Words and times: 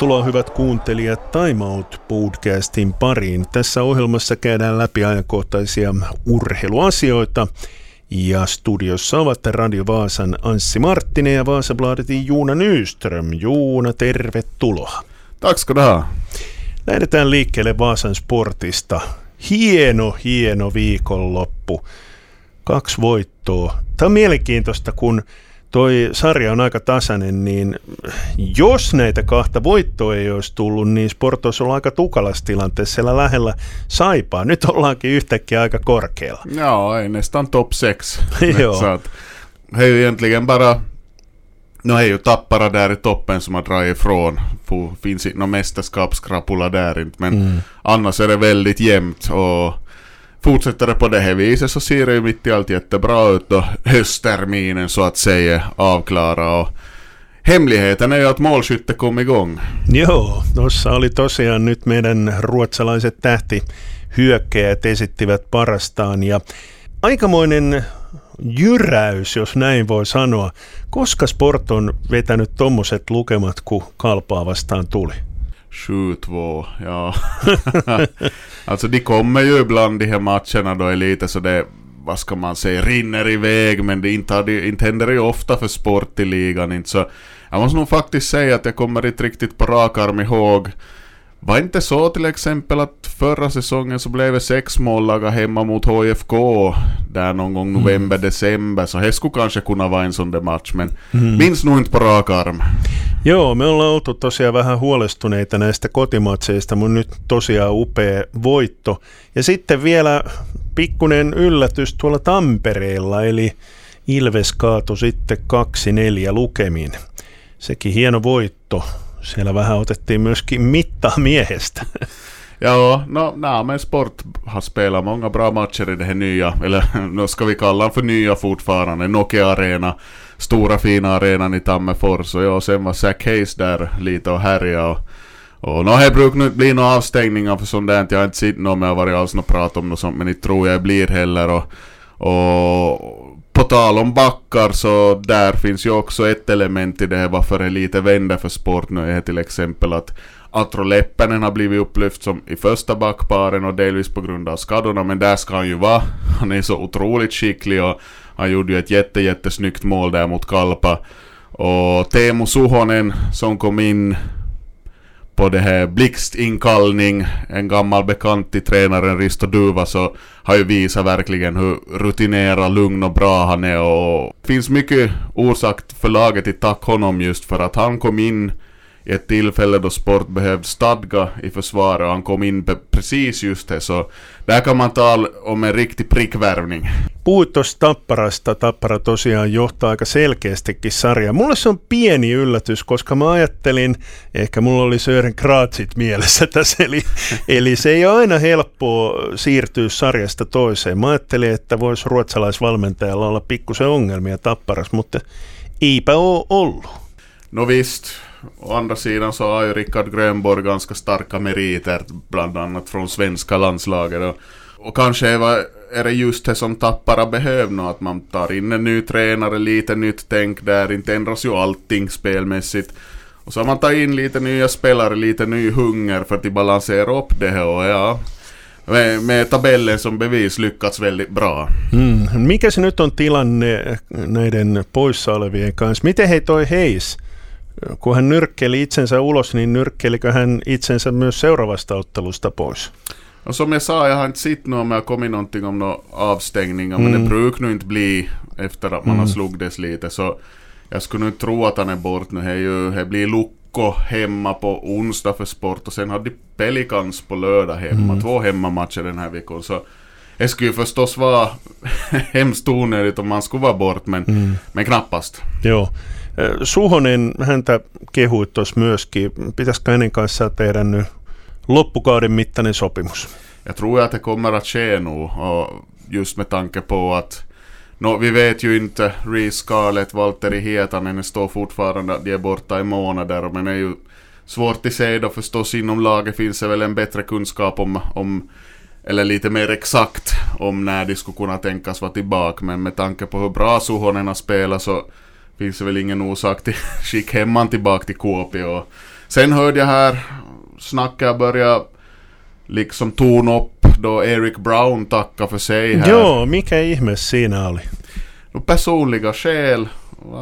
Tervetuloa 0.00 0.24
hyvät 0.24 0.50
kuuntelijat 0.50 1.30
Time 1.30 1.64
Out 1.64 2.02
podcastin 2.08 2.92
pariin. 2.92 3.46
Tässä 3.52 3.82
ohjelmassa 3.82 4.36
käydään 4.36 4.78
läpi 4.78 5.04
ajankohtaisia 5.04 5.94
urheiluasioita. 6.26 7.46
Ja 8.10 8.46
studiossa 8.46 9.18
ovat 9.18 9.46
Radio 9.46 9.84
Vaasan 9.86 10.38
Anssi 10.42 10.78
Marttinen 10.78 11.34
ja 11.34 11.46
Vaasabladetin 11.46 12.26
Juuna 12.26 12.54
Nyström. 12.54 13.30
Juuna, 13.32 13.92
tervetuloa. 13.92 15.04
Ha. 15.76 16.08
Lähdetään 16.86 17.30
liikkeelle 17.30 17.78
Vaasan 17.78 18.14
sportista. 18.14 19.00
Hieno, 19.50 20.16
hieno 20.24 20.74
viikonloppu. 20.74 21.88
Kaksi 22.64 23.00
voittoa. 23.00 23.78
Tämä 23.96 24.06
on 24.06 24.12
mielenkiintoista, 24.12 24.92
kun 24.92 25.22
toi 25.70 26.08
sarja 26.12 26.52
on 26.52 26.60
aika 26.60 26.80
tasainen, 26.80 27.44
niin 27.44 27.78
jos 28.56 28.94
näitä 28.94 29.22
kahta 29.22 29.62
voittoa 29.62 30.16
ei 30.16 30.30
olisi 30.30 30.54
tullut, 30.54 30.88
niin 30.88 31.10
Sport 31.10 31.44
olisi 31.44 31.62
ollut 31.62 31.74
aika 31.74 31.90
tukalassa 31.90 32.44
tilanteessa 32.44 32.94
siellä 32.94 33.16
lähellä 33.16 33.54
saipaa. 33.88 34.44
Nyt 34.44 34.64
ollaankin 34.64 35.10
yhtäkkiä 35.10 35.60
aika 35.62 35.78
korkealla. 35.78 36.42
Ja, 36.54 37.08
nästan 37.08 37.48
top 37.48 37.72
6. 37.72 38.20
Joo. 38.58 39.00
Det 39.76 39.84
är 39.84 39.86
ju 39.88 40.00
egentligen 40.00 40.46
bara 40.46 40.80
Nu 41.84 41.92
är 41.94 42.02
ju 42.02 42.18
Tappara 42.18 42.68
där 42.68 42.92
i 42.92 42.96
toppen 42.96 43.40
som 43.40 43.54
har 43.54 43.62
dragit 43.62 43.96
ifrån. 43.96 44.40
Finns 45.02 45.26
inte 45.26 45.38
någon 45.38 45.50
mästerskapskrapula 45.50 46.68
där 46.68 46.98
inte. 47.00 47.16
Men 47.18 47.32
Mm. 47.34 47.60
annars 47.82 48.20
är 48.20 48.28
det 48.28 48.36
väldigt 48.36 48.80
jämnt. 48.80 49.30
Och 49.30 49.74
fortsätter 50.42 50.86
det 50.86 50.94
på 50.94 51.08
det 51.08 51.20
här 51.20 51.34
viset 51.34 51.70
så 51.70 51.80
ser 51.80 52.06
det 52.06 52.14
ju 52.14 52.20
mitt 52.20 52.46
i 52.46 52.52
allt 52.52 52.70
jättebra 52.70 53.28
ut 53.28 53.48
då. 53.48 53.64
Höstterminen 53.84 54.88
så 54.88 55.02
att 55.02 55.16
säga 55.16 55.62
avklara. 55.76 56.60
Och 56.60 56.68
hemligheten 57.42 58.12
är 58.12 58.18
ju 58.18 58.26
att 58.28 58.38
målskytte 58.38 58.92
kom 58.92 59.18
igång. 59.18 59.60
Joo, 59.88 60.42
tuossa 60.54 60.92
oli 60.92 61.10
tosiaan 61.10 61.64
nyt 61.64 61.86
meidän 61.86 62.34
ruotsalaiset 62.38 63.16
tähtihyökkäjät 63.20 64.86
esittivät 64.86 65.50
parastaan 65.50 66.22
ja 66.22 66.40
aikamoinen 67.02 67.84
jyräys, 68.42 69.36
jos 69.36 69.56
näin 69.56 69.88
voi 69.88 70.06
sanoa. 70.06 70.50
Koska 70.90 71.26
Sport 71.26 71.70
on 71.70 71.94
vetänyt 72.10 72.50
tommoset 72.56 73.10
lukemat, 73.10 73.60
kun 73.60 73.82
kalpaa 73.96 74.46
vastaan 74.46 74.86
tuli? 74.86 75.29
7-2, 75.70 76.66
ja. 76.84 77.14
alltså 78.64 78.88
de 78.88 79.00
kommer 79.00 79.42
ju 79.42 79.58
ibland 79.58 80.00
de 80.00 80.06
här 80.06 80.20
matcherna 80.20 80.74
då 80.74 80.86
är 80.86 80.96
lite 80.96 81.28
så 81.28 81.40
det, 81.40 81.66
vad 82.04 82.18
ska 82.18 82.36
man 82.36 82.56
säga, 82.56 82.82
rinner 82.82 83.28
iväg 83.28 83.84
men 83.84 84.00
det 84.00 84.10
inte, 84.10 84.34
har 84.34 84.42
det, 84.42 84.68
inte 84.68 84.84
händer 84.84 85.06
det 85.06 85.12
ju 85.12 85.18
ofta 85.18 85.56
för 85.56 85.68
sport 85.68 86.20
i 86.20 86.24
ligan 86.24 86.72
inte 86.72 86.88
så. 86.88 87.10
Jag 87.50 87.60
måste 87.60 87.78
nog 87.78 87.88
faktiskt 87.88 88.30
säga 88.30 88.54
att 88.54 88.64
jag 88.64 88.76
kommer 88.76 89.06
inte 89.06 89.22
riktigt 89.22 89.58
på 89.58 89.64
rak 89.64 89.98
arm 89.98 90.20
ihåg 90.20 90.70
var 91.42 91.58
inte 91.58 91.80
så 91.80 92.08
till 92.08 92.24
exempel 92.24 92.80
att 92.80 93.14
förra 93.18 93.50
säsongen 93.50 93.98
så 93.98 94.08
blev 94.08 94.32
det 94.32 94.40
sex 94.40 94.78
mållaga 94.78 95.30
hemma 95.30 95.64
mot 95.64 95.84
HFK 95.84 96.74
där 97.12 97.32
någon 97.32 97.54
gång 97.54 97.72
november, 97.72 98.18
december 98.18 98.86
så 98.86 98.98
det 98.98 99.12
skulle 99.12 99.32
kanske 99.34 99.60
kunna 99.60 99.88
vara 99.88 100.04
en 100.04 100.12
sån 100.12 100.30
där 100.30 100.40
match 100.40 100.72
men 100.74 100.90
minns 101.38 101.64
nog 101.64 101.78
inte 101.78 101.90
på 101.90 101.98
rak 101.98 102.30
arm. 102.30 102.62
Joo, 103.24 103.54
me 103.54 103.66
ollaan 103.66 103.90
oltu 103.90 104.14
tosiaan 104.14 104.54
vähän 104.54 104.78
huolestuneita 104.78 105.58
näistä 105.58 105.88
kotimatseista, 105.88 106.76
mutta 106.76 106.94
nyt 106.94 107.08
tosiaan 107.28 107.72
upea 107.72 108.24
voitto. 108.42 109.00
Ja 109.34 109.42
sitten 109.42 109.82
vielä 109.82 110.22
pikkunen 110.74 111.34
yllätys 111.34 111.94
tuolla 111.94 112.18
Tampereella, 112.18 113.24
eli 113.24 113.52
Ilves 114.06 114.52
kaatui 114.52 114.98
sitten 114.98 115.38
2-4 116.30 116.32
lukemin. 116.32 116.92
Sekin 117.58 117.92
hieno 117.92 118.22
voitto. 118.22 118.84
Siellä 119.22 119.54
vähän 119.54 119.78
otettiin 119.78 120.20
myöskin 120.20 120.62
mittaa 120.62 121.14
miehestä. 121.16 121.86
Ja, 122.62 123.04
no, 123.06 123.32
nej, 123.36 123.64
men 123.64 123.78
Sport 123.78 124.22
har 124.46 124.60
spelat 124.60 125.04
många 125.04 125.30
bra 125.30 125.50
matcher 125.50 125.90
i 125.90 125.96
det 125.96 126.04
här 126.04 126.14
nya, 126.14 126.52
eller 126.64 126.84
nu 127.12 127.28
ska 127.28 127.44
vi 127.44 127.54
kalla 127.54 127.90
för 127.90 128.02
nya 128.02 128.34
fortfarande, 128.34 129.08
Nokia 129.08 129.48
Arena, 129.48 129.94
stora 130.40 130.78
fina 130.78 131.08
arenan 131.08 131.54
i 131.54 131.60
Tammerfors 131.60 132.34
och 132.34 132.42
ja, 132.42 132.60
sen 132.60 132.84
var 132.84 132.92
Zack 132.92 133.24
Hayes 133.24 133.54
där 133.54 133.90
lite 134.00 134.30
och 134.30 134.40
härjade. 134.40 134.88
och 134.88 134.98
och 135.62 135.84
nå, 135.84 135.96
det 135.96 136.10
brukar 136.10 136.38
nog 136.38 136.46
inte 136.46 136.56
bli 136.56 136.72
några 136.72 136.96
avstängningar 136.96 137.56
för 137.56 137.66
sånt 137.66 137.86
där, 137.86 138.06
jag 138.10 138.18
har 138.18 138.24
inte 138.24 138.36
sett 138.36 138.58
något 138.58 138.88
har 138.88 138.94
varit 138.94 139.14
alls 139.14 139.34
något 139.34 139.46
prat 139.46 139.76
om 139.76 139.88
något 139.88 139.98
sånt, 139.98 140.16
men 140.16 140.28
inte 140.28 140.40
tror 140.40 140.68
jag 140.68 140.76
det 140.76 140.82
blir 140.82 141.06
heller 141.06 141.48
och, 141.48 141.72
och 142.26 143.00
på 143.52 143.62
tal 143.62 143.98
om 143.98 144.14
backar 144.14 144.72
så 144.72 145.22
där 145.24 145.52
finns 145.52 145.86
ju 145.86 145.90
också 145.90 146.28
ett 146.28 146.50
element 146.50 147.02
i 147.02 147.06
det 147.06 147.16
här 147.16 147.28
varför 147.28 147.58
det 147.58 147.70
lite 147.70 148.00
vänder 148.00 148.36
för 148.36 148.48
sport 148.48 148.90
nu 148.90 149.10
är 149.10 149.20
till 149.20 149.38
exempel 149.38 149.92
att 149.92 150.18
Atro 150.50 150.82
Leppänen 150.82 151.42
har 151.42 151.50
blivit 151.50 151.80
upplyft 151.80 152.22
som 152.22 152.42
i 152.46 152.56
första 152.56 152.94
backparen 152.94 153.64
och 153.64 153.74
delvis 153.74 154.08
på 154.08 154.20
grund 154.20 154.48
av 154.48 154.56
skadorna 154.56 155.02
men 155.02 155.18
där 155.18 155.36
ska 155.36 155.56
han 155.56 155.68
ju 155.68 155.74
vara. 155.74 156.02
Han 156.40 156.52
är 156.52 156.62
så 156.62 156.76
otroligt 156.76 157.32
skicklig 157.32 157.84
och 157.84 158.00
han 158.40 158.50
gjorde 158.50 158.72
ju 158.72 158.78
ett 158.78 158.90
jätte 158.90 159.20
jättesnyggt 159.20 159.84
mål 159.84 160.12
där 160.12 160.26
mot 160.26 160.46
Kalpa. 160.46 160.98
Och 161.52 162.10
Teemu 162.10 162.46
Suhonen 162.46 163.12
som 163.32 163.58
kom 163.58 163.80
in 163.80 164.16
på 165.34 165.48
det 165.48 165.58
här 165.58 165.86
blixtinkallning, 165.86 167.26
en 167.48 167.68
gammal 167.68 168.04
bekant 168.04 168.52
till 168.52 168.64
tränaren 168.64 169.18
Risto 169.18 169.46
Duva 169.46 169.86
så 169.86 170.16
har 170.42 170.56
ju 170.56 170.64
visat 170.64 171.06
verkligen 171.06 171.56
hur 171.56 171.76
rutinerad, 171.98 172.74
lugn 172.74 173.02
och 173.02 173.12
bra 173.12 173.44
han 173.44 173.64
är 173.64 173.80
och 173.80 174.32
det 174.42 174.46
finns 174.46 174.70
mycket 174.70 175.10
orsak 175.34 175.80
för 176.00 176.08
laget 176.08 176.46
i 176.46 176.52
tack 176.52 176.82
honom 176.82 177.20
just 177.20 177.44
för 177.44 177.58
att 177.58 177.76
han 177.76 177.98
kom 177.98 178.18
in 178.18 178.52
i 179.04 179.12
ett 179.12 179.26
tillfälle 179.26 179.78
då 179.78 179.90
sport 179.90 180.28
behövde 180.28 180.64
stadga 180.64 181.28
i 181.42 181.50
försvaret 181.50 182.04
och 182.04 182.12
han 182.12 182.22
kom 182.22 182.42
in 182.42 182.64
precis 182.90 183.42
just 183.42 183.68
det 183.68 183.80
så 183.80 184.10
där 184.44 184.60
kan 184.60 184.76
man 184.76 184.90
tala 184.90 185.28
om 185.42 185.64
en 185.64 185.72
riktig 185.72 186.08
prickvärvning. 186.08 186.88
Puhuit 187.24 187.52
tuosta 187.52 187.86
Tapparasta. 187.86 188.54
Tappara 188.54 188.98
tosiaan 188.98 189.52
johtaa 189.52 189.90
aika 189.90 190.04
selkeästikin 190.04 190.92
sarjaa. 190.92 191.32
Mulle 191.32 191.56
se 191.56 191.68
on 191.68 191.78
pieni 191.78 192.32
yllätys, 192.32 192.84
koska 192.84 193.14
mä 193.14 193.30
ajattelin, 193.30 193.96
ehkä 194.34 194.60
mulla 194.60 194.82
oli 194.82 194.98
Sören 194.98 195.34
Kraatsit 195.34 195.96
mielessä 195.96 196.46
tässä, 196.46 196.84
eli, 196.84 197.02
eli 197.48 197.76
se 197.76 197.90
ei 197.90 198.06
ole 198.06 198.18
aina 198.18 198.38
helppoa 198.38 199.36
siirtyä 199.36 199.88
sarjasta 199.88 200.44
toiseen. 200.44 200.98
Mä 200.98 201.08
ajattelin, 201.08 201.50
että 201.50 201.80
voisi 201.80 202.08
ruotsalaisvalmentajalla 202.08 203.28
olla 203.28 203.40
pikkusen 203.40 203.86
ongelmia 203.86 204.38
Tapparas, 204.38 204.92
mutta 204.92 205.20
eipä 205.80 206.16
ole 206.16 206.46
ollut. 206.50 206.86
Nå 207.52 207.66
visst, 207.66 208.04
å 208.58 208.74
andra 208.74 208.96
sidan 208.96 209.32
så 209.32 209.44
har 209.44 209.62
ju 209.64 209.72
Rickard 209.72 210.12
Grönborg 210.12 210.62
ganska 210.62 210.94
starka 210.94 211.38
meriter, 211.38 212.02
bland 212.28 212.56
annat 212.56 212.88
från 212.88 213.08
svenska 213.08 213.56
landslaget. 213.56 214.20
Och, 214.22 214.36
och 214.86 214.96
kanske 214.96 215.28
är, 215.28 215.64
är 215.92 216.04
det 216.04 216.12
just 216.12 216.44
det 216.44 216.54
som 216.54 216.76
Tappara 216.76 217.26
behöver 217.26 217.72
nu, 217.72 217.82
att 217.82 218.00
man 218.00 218.20
tar 218.20 218.52
in 218.52 218.72
en 218.72 218.84
ny 218.84 219.02
tränare, 219.02 219.58
lite 219.58 219.94
nytt 219.94 220.24
tänk 220.28 220.64
där, 220.64 220.92
inte 220.92 221.14
ändras 221.14 221.44
ju 221.44 221.54
allting 221.54 222.10
spelmässigt. 222.10 222.92
Och 223.44 223.52
så 223.52 223.60
har 223.60 223.66
man 223.66 223.78
tagit 223.78 223.98
in 223.98 224.16
lite 224.16 224.40
nya 224.40 224.68
spelare, 224.68 225.16
lite 225.16 225.46
ny 225.46 225.70
hunger 225.70 226.24
för 226.24 226.36
att 226.36 226.52
balansera 226.52 227.18
upp 227.18 227.40
det 227.40 227.48
här 227.48 227.64
och 227.64 227.84
ja, 227.84 228.20
med, 228.84 229.22
med 229.22 229.50
tabellen 229.50 229.98
som 229.98 230.18
bevis 230.18 230.58
lyckats 230.58 231.00
väldigt 231.00 231.30
bra. 231.30 231.68
Mm. 231.92 232.46
Mikä 232.46 232.70
se 232.70 232.80
nyt 232.80 233.00
on 233.00 233.10
tilanne 233.10 233.98
näiden 234.08 234.84
poissa 234.92 235.34
olevien 235.34 235.72
kanssa? 235.72 236.06
Miten 236.06 236.28
hei 236.28 236.40
toi 236.40 236.64
Heis, 236.64 237.18
kun 238.00 238.14
hän 238.14 238.28
nyrkkeli 238.28 238.82
itsensä 238.82 239.20
ulos, 239.20 239.54
niin 239.54 239.72
nyrkkelikö 239.72 240.32
hän 240.32 240.62
itsensä 240.66 241.12
myös 241.12 241.40
seuraavasta 241.40 241.96
ottelusta 241.96 242.50
pois? 242.50 242.92
Och 243.46 243.54
som 243.56 243.72
jag 243.72 243.82
sa, 243.82 244.08
jag 244.08 244.16
har 244.16 244.26
inte 244.26 244.38
sett 244.38 244.66
något 244.66 244.80
om 244.80 244.90
jag 244.90 245.04
kommit 245.04 245.30
någonting 245.30 245.64
om 245.64 245.78
några 245.78 245.96
avstängningar, 246.12 246.98
men 246.98 247.06
Mm. 247.14 247.22
det 247.22 247.28
brukar 247.28 247.62
nog 247.62 247.70
inte 247.70 247.86
bli 247.86 248.28
efter 248.58 248.94
att 248.94 249.04
man 249.06 249.18
har 249.18 249.26
slugits 249.26 249.78
lite, 249.78 250.10
så 250.10 250.40
jag 250.90 251.02
skulle 251.02 251.26
inte 251.26 251.38
tro 251.40 251.64
att 251.66 251.76
han 251.78 251.88
är 251.88 251.96
bort 251.96 252.30
nu. 252.30 252.40
Det, 252.40 252.50
är 252.50 252.54
ju, 252.56 252.90
det 252.90 253.04
blir 253.04 253.26
Lukko 253.26 253.92
hemma 254.08 254.54
på 254.54 254.94
onsdag 254.96 255.32
för 255.36 255.44
sport 255.44 255.86
och 255.86 255.92
sen 255.92 256.10
har 256.10 256.18
de 256.18 256.30
Pelicans 256.56 257.20
på 257.20 257.34
lördag 257.36 257.76
hemma. 257.76 258.20
Två 258.20 258.38
hemmamatcher 258.40 259.02
den 259.02 259.18
här 259.18 259.30
veckan, 259.30 259.62
så 259.62 259.82
det 260.40 260.48
skulle 260.48 260.70
ju 260.70 260.72
förstås 260.72 261.16
vara 261.16 261.48
hemskt 262.32 262.68
onödigt 262.68 263.18
om 263.18 263.28
man 263.28 263.42
skulle 263.42 263.62
vara 263.62 263.74
bort, 263.74 264.06
men, 264.06 264.24
men 264.72 264.84
knappast. 264.84 265.42
Joo. 265.64 265.88
Ö, 266.36 266.64
Suhonen, 266.64 267.34
häntä 267.40 267.80
kehuit 268.14 268.52
tuossa 268.52 268.80
myöskin. 268.80 269.32
Pitäisikö 269.56 269.92
hänen 269.92 270.10
kanssaan 270.10 270.50
tehdä 270.56 270.84
nyt 270.84 271.06
loppukauden 271.68 272.32
mittainen 272.32 272.74
sopimus? 272.74 273.28
Jag 273.64 273.76
tror 273.76 274.00
att 274.00 274.10
det 274.10 274.18
kommer 274.18 274.52
att 274.52 274.66
ske 274.66 275.00
nu, 275.00 275.10
och 275.10 275.86
just 276.08 276.36
med 276.36 276.48
tanke 276.48 276.80
på 276.80 277.14
att 277.14 277.44
Nå, 277.98 278.18
vi 278.18 278.30
vet 278.30 278.62
ju 278.62 278.76
inte, 278.76 279.12
Reece 279.26 279.56
Scarlett, 279.56 280.14
Valtteri 280.14 280.60
Hietanen 280.60 281.24
står 281.24 281.48
fortfarande, 281.48 282.18
de 282.24 282.32
är 282.32 282.38
borta 282.38 282.80
i 282.80 282.84
månader, 282.84 283.50
men 283.52 283.64
det 283.64 283.70
är 283.70 283.76
ju 283.76 283.92
svårt 284.46 284.86
att 284.86 284.92
säga 284.92 285.18
då 285.18 285.28
förstås 285.28 285.74
inom 285.74 286.00
laget 286.00 286.36
finns 286.36 286.60
det 286.60 286.68
väl 286.68 286.82
en 286.82 286.94
bättre 286.94 287.22
kunskap 287.22 287.80
om, 287.80 287.98
om 288.14 288.48
eller 289.04 289.24
lite 289.24 289.50
mer 289.50 289.70
exakt 289.70 290.32
om 290.58 290.84
när 290.84 291.04
de 291.04 291.16
skulle 291.16 291.36
kunna 291.36 291.58
tänkas 291.58 292.00
vara 292.00 292.12
tillbaka, 292.12 292.64
men 292.64 292.82
med 292.82 292.96
tanke 292.96 293.26
på 293.26 293.38
hur 293.38 293.48
bra 293.50 293.80
Suhonen 293.80 294.26
har 294.26 294.34
spelat 294.34 294.82
så 294.82 295.04
finns 295.58 295.78
det 295.78 295.84
väl 295.84 295.96
ingen 295.96 296.22
orsak 296.22 296.62
till 296.62 296.74
skicka 297.02 297.38
hemman 297.38 297.68
tillbaka 297.68 298.04
till 298.04 298.16
Kuopio. 298.16 298.82
Sen 299.28 299.52
hörde 299.52 299.78
jag 299.78 299.86
här 299.86 300.18
snacka 300.78 301.34
börja 301.34 301.82
liksom 302.66 303.12
tona 303.12 303.56
upp 303.56 303.86
då 303.98 304.24
Eric 304.24 304.56
Brown 304.56 305.06
tackar 305.06 305.46
för 305.46 305.58
sig 305.58 305.96
här. 305.96 306.10
Joo, 306.10 306.46
mikä 306.46 306.82
ihme 306.82 307.16
siinä 307.16 307.68
oli? 307.68 307.82
No, 308.52 308.60
personliga 308.60 309.32
skäl. 309.32 309.88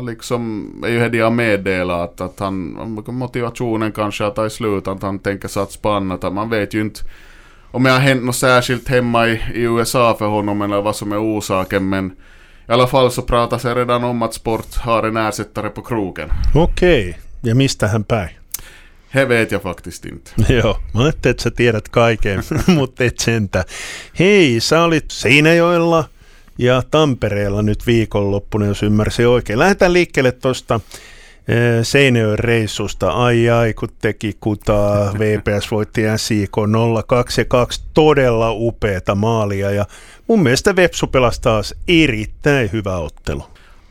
Liksom 0.07 0.71
är 0.87 0.89
ju 0.89 1.09
det 1.09 1.19
jag 1.19 1.33
meddelar 1.33 2.05
att, 2.05 2.21
att 2.21 2.41
han, 2.41 3.05
motivationen 3.07 3.93
kanske 3.93 4.27
att 4.27 4.35
ta 4.35 4.47
i 4.47 4.51
slut 4.51 4.89
att 4.89 5.03
han 5.03 5.19
tänker 5.19 5.49
satsa 5.49 5.79
på 5.83 5.91
annat. 5.91 6.33
Man 6.33 6.51
vet 6.51 6.75
ju 6.75 6.81
inte 6.81 7.01
om 7.71 7.83
det 7.83 7.91
har 7.91 7.99
hänt 7.99 8.25
något 8.25 8.37
särskilt 8.37 8.89
hemma 8.89 9.27
i, 9.29 9.41
i 9.55 9.63
USA 9.63 10.17
för 10.19 10.27
honom 10.27 10.63
eller 10.63 10.83
vad 10.83 10.97
som 10.97 11.13
är 11.13 11.23
orsaken 11.23 11.89
men 11.89 12.13
i 12.69 12.73
alla 12.73 12.87
fall 12.87 13.11
så 13.11 13.23
pratas 13.23 13.63
det 13.63 13.75
redan 13.75 14.05
om 14.05 14.23
att 14.23 14.35
sport 14.35 14.77
har 14.77 15.03
en 15.03 15.17
ersättare 15.17 15.69
på 15.69 15.83
krogen. 15.83 16.31
Okei, 16.55 17.17
ja 17.43 17.55
mistä 17.55 17.89
hän 17.89 18.05
päin? 18.05 18.29
He 19.15 19.25
vet 19.25 19.53
jag 19.53 19.63
faktiskt 19.63 20.05
inte. 20.05 20.31
Joo, 20.55 20.79
mä 20.95 21.03
ajattelin, 21.03 21.31
että 21.31 21.43
sä 21.43 21.51
tiedät 21.51 21.89
kaiken, 21.89 22.43
mutta 22.79 23.05
et 23.05 23.19
sentä. 23.19 23.65
Hei, 24.19 24.61
sä 24.61 24.83
olit 24.83 25.05
Seinäjoella 25.11 26.05
ja 26.59 26.83
Tampereella 26.91 27.63
nyt 27.63 27.87
viikonloppuna, 27.87 28.67
jos 28.67 28.83
ymmärsin 28.83 29.29
oikein. 29.29 29.59
Lähdetään 29.59 29.93
liikkeelle 29.93 30.33
tuosta 30.33 30.81
Seinäjoen 31.83 32.39
reissusta. 32.39 33.11
Ai 33.11 33.51
ai, 33.51 33.75
kun 33.75 33.89
teki 34.01 34.37
kutaa. 34.41 35.13
VPS 35.19 35.71
voitti 35.71 36.03
SIK 36.17 36.57
0-2 36.57 36.61
ja 37.39 37.45
2 37.45 37.83
todella 37.95 38.53
upeata 38.53 39.15
maalia. 39.15 39.71
Ja 39.71 39.85
mun 40.29 40.43
mielestä 40.43 40.77
Vepsu 40.77 41.07
pelasi 41.07 41.43
taas 41.43 41.75
erittäin 41.89 42.73
hyvä 42.73 42.97
ottelu. 42.97 43.43